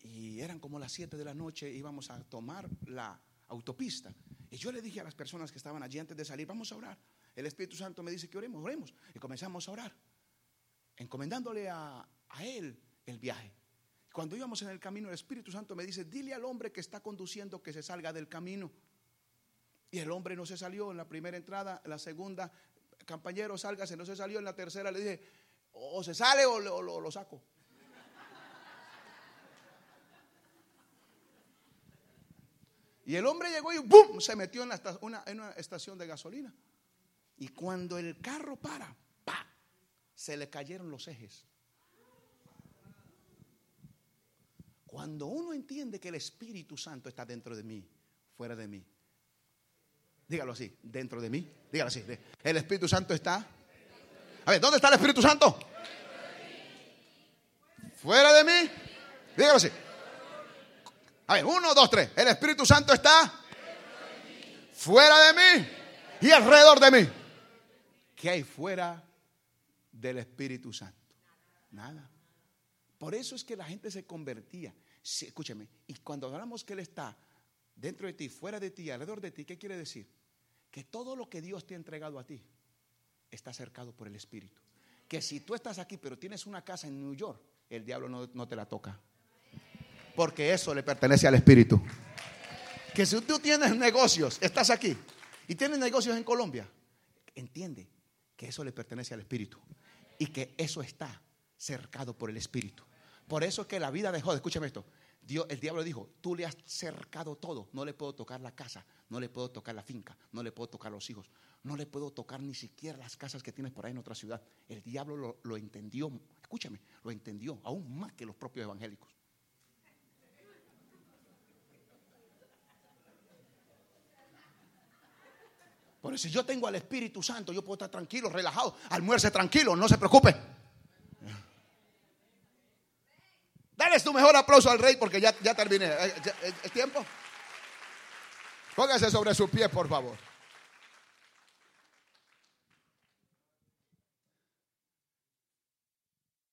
[0.00, 4.14] y eran como las 7 de la noche, íbamos a tomar la autopista.
[4.50, 6.76] Y yo le dije a las personas que estaban allí antes de salir, vamos a
[6.76, 6.98] orar.
[7.38, 8.92] El Espíritu Santo me dice que oremos, oremos.
[9.14, 9.94] Y comenzamos a orar,
[10.96, 12.76] encomendándole a, a Él
[13.06, 13.54] el viaje.
[14.12, 16.98] Cuando íbamos en el camino, el Espíritu Santo me dice, dile al hombre que está
[17.00, 18.72] conduciendo que se salga del camino.
[19.92, 22.50] Y el hombre no se salió en la primera entrada, en la segunda,
[23.06, 25.22] compañero, sálgase, no se salió en la tercera, le dije,
[25.74, 27.40] o se sale o, lo, saco.
[33.06, 34.18] Y el hombre llegó y ¡bum!
[34.18, 34.70] se metió en
[35.38, 36.52] una estación de gasolina.
[37.38, 39.46] Y cuando el carro para, ¡pa!
[40.14, 41.44] se le cayeron los ejes.
[44.86, 47.88] Cuando uno entiende que el Espíritu Santo está dentro de mí,
[48.36, 48.84] fuera de mí,
[50.28, 51.50] Dígalo así, dentro de mí.
[51.72, 52.04] Dígalo así.
[52.44, 53.46] El Espíritu Santo está.
[54.44, 55.58] A ver, ¿dónde está el Espíritu Santo?
[58.02, 58.70] Fuera de mí.
[59.34, 59.70] Dígalo así.
[61.28, 62.10] A ver, uno, dos, tres.
[62.14, 63.32] El Espíritu Santo está
[64.74, 65.68] fuera de mí
[66.20, 67.08] y alrededor de mí.
[68.18, 69.02] ¿Qué hay fuera
[69.92, 71.14] del Espíritu Santo?
[71.70, 72.10] Nada.
[72.98, 74.74] Por eso es que la gente se convertía.
[75.02, 77.16] escúcheme, y cuando hablamos que Él está
[77.74, 80.18] dentro de ti, fuera de ti, alrededor de ti, ¿qué quiere decir?
[80.70, 82.42] que todo lo que Dios te ha entregado a ti
[83.30, 84.60] está cercado por el Espíritu.
[85.06, 87.40] Que si tú estás aquí pero tienes una casa en New York,
[87.70, 88.98] el diablo no, te la toca.
[90.14, 91.80] Porque eso le pertenece al Espíritu.
[92.94, 94.96] Que si tú tienes negocios, estás aquí
[95.46, 96.68] y tienes negocios en Colombia,
[97.34, 97.88] entiende
[98.38, 99.58] que eso le pertenece al Espíritu
[100.16, 101.20] y que eso está
[101.56, 102.84] cercado por el Espíritu.
[103.26, 104.86] Por eso es que la vida de Job, escúchame esto,
[105.20, 108.86] Dios, el diablo dijo, tú le has cercado todo, no le puedo tocar la casa,
[109.08, 111.30] no le puedo tocar la finca, no le puedo tocar los hijos,
[111.64, 114.40] no le puedo tocar ni siquiera las casas que tienes por ahí en otra ciudad.
[114.68, 116.10] El diablo lo, entendió,
[116.40, 119.17] escúchame, lo entendió aún más que los propios evangélicos.
[126.00, 129.74] Por eso si yo tengo al Espíritu Santo, yo puedo estar tranquilo, relajado, almuerce tranquilo,
[129.74, 130.34] no se preocupe.
[133.76, 135.90] Dale tu mejor aplauso al rey porque ya, ya terminé.
[136.64, 137.04] ¿Es tiempo?
[138.74, 140.27] Póngase sobre su pie, por favor.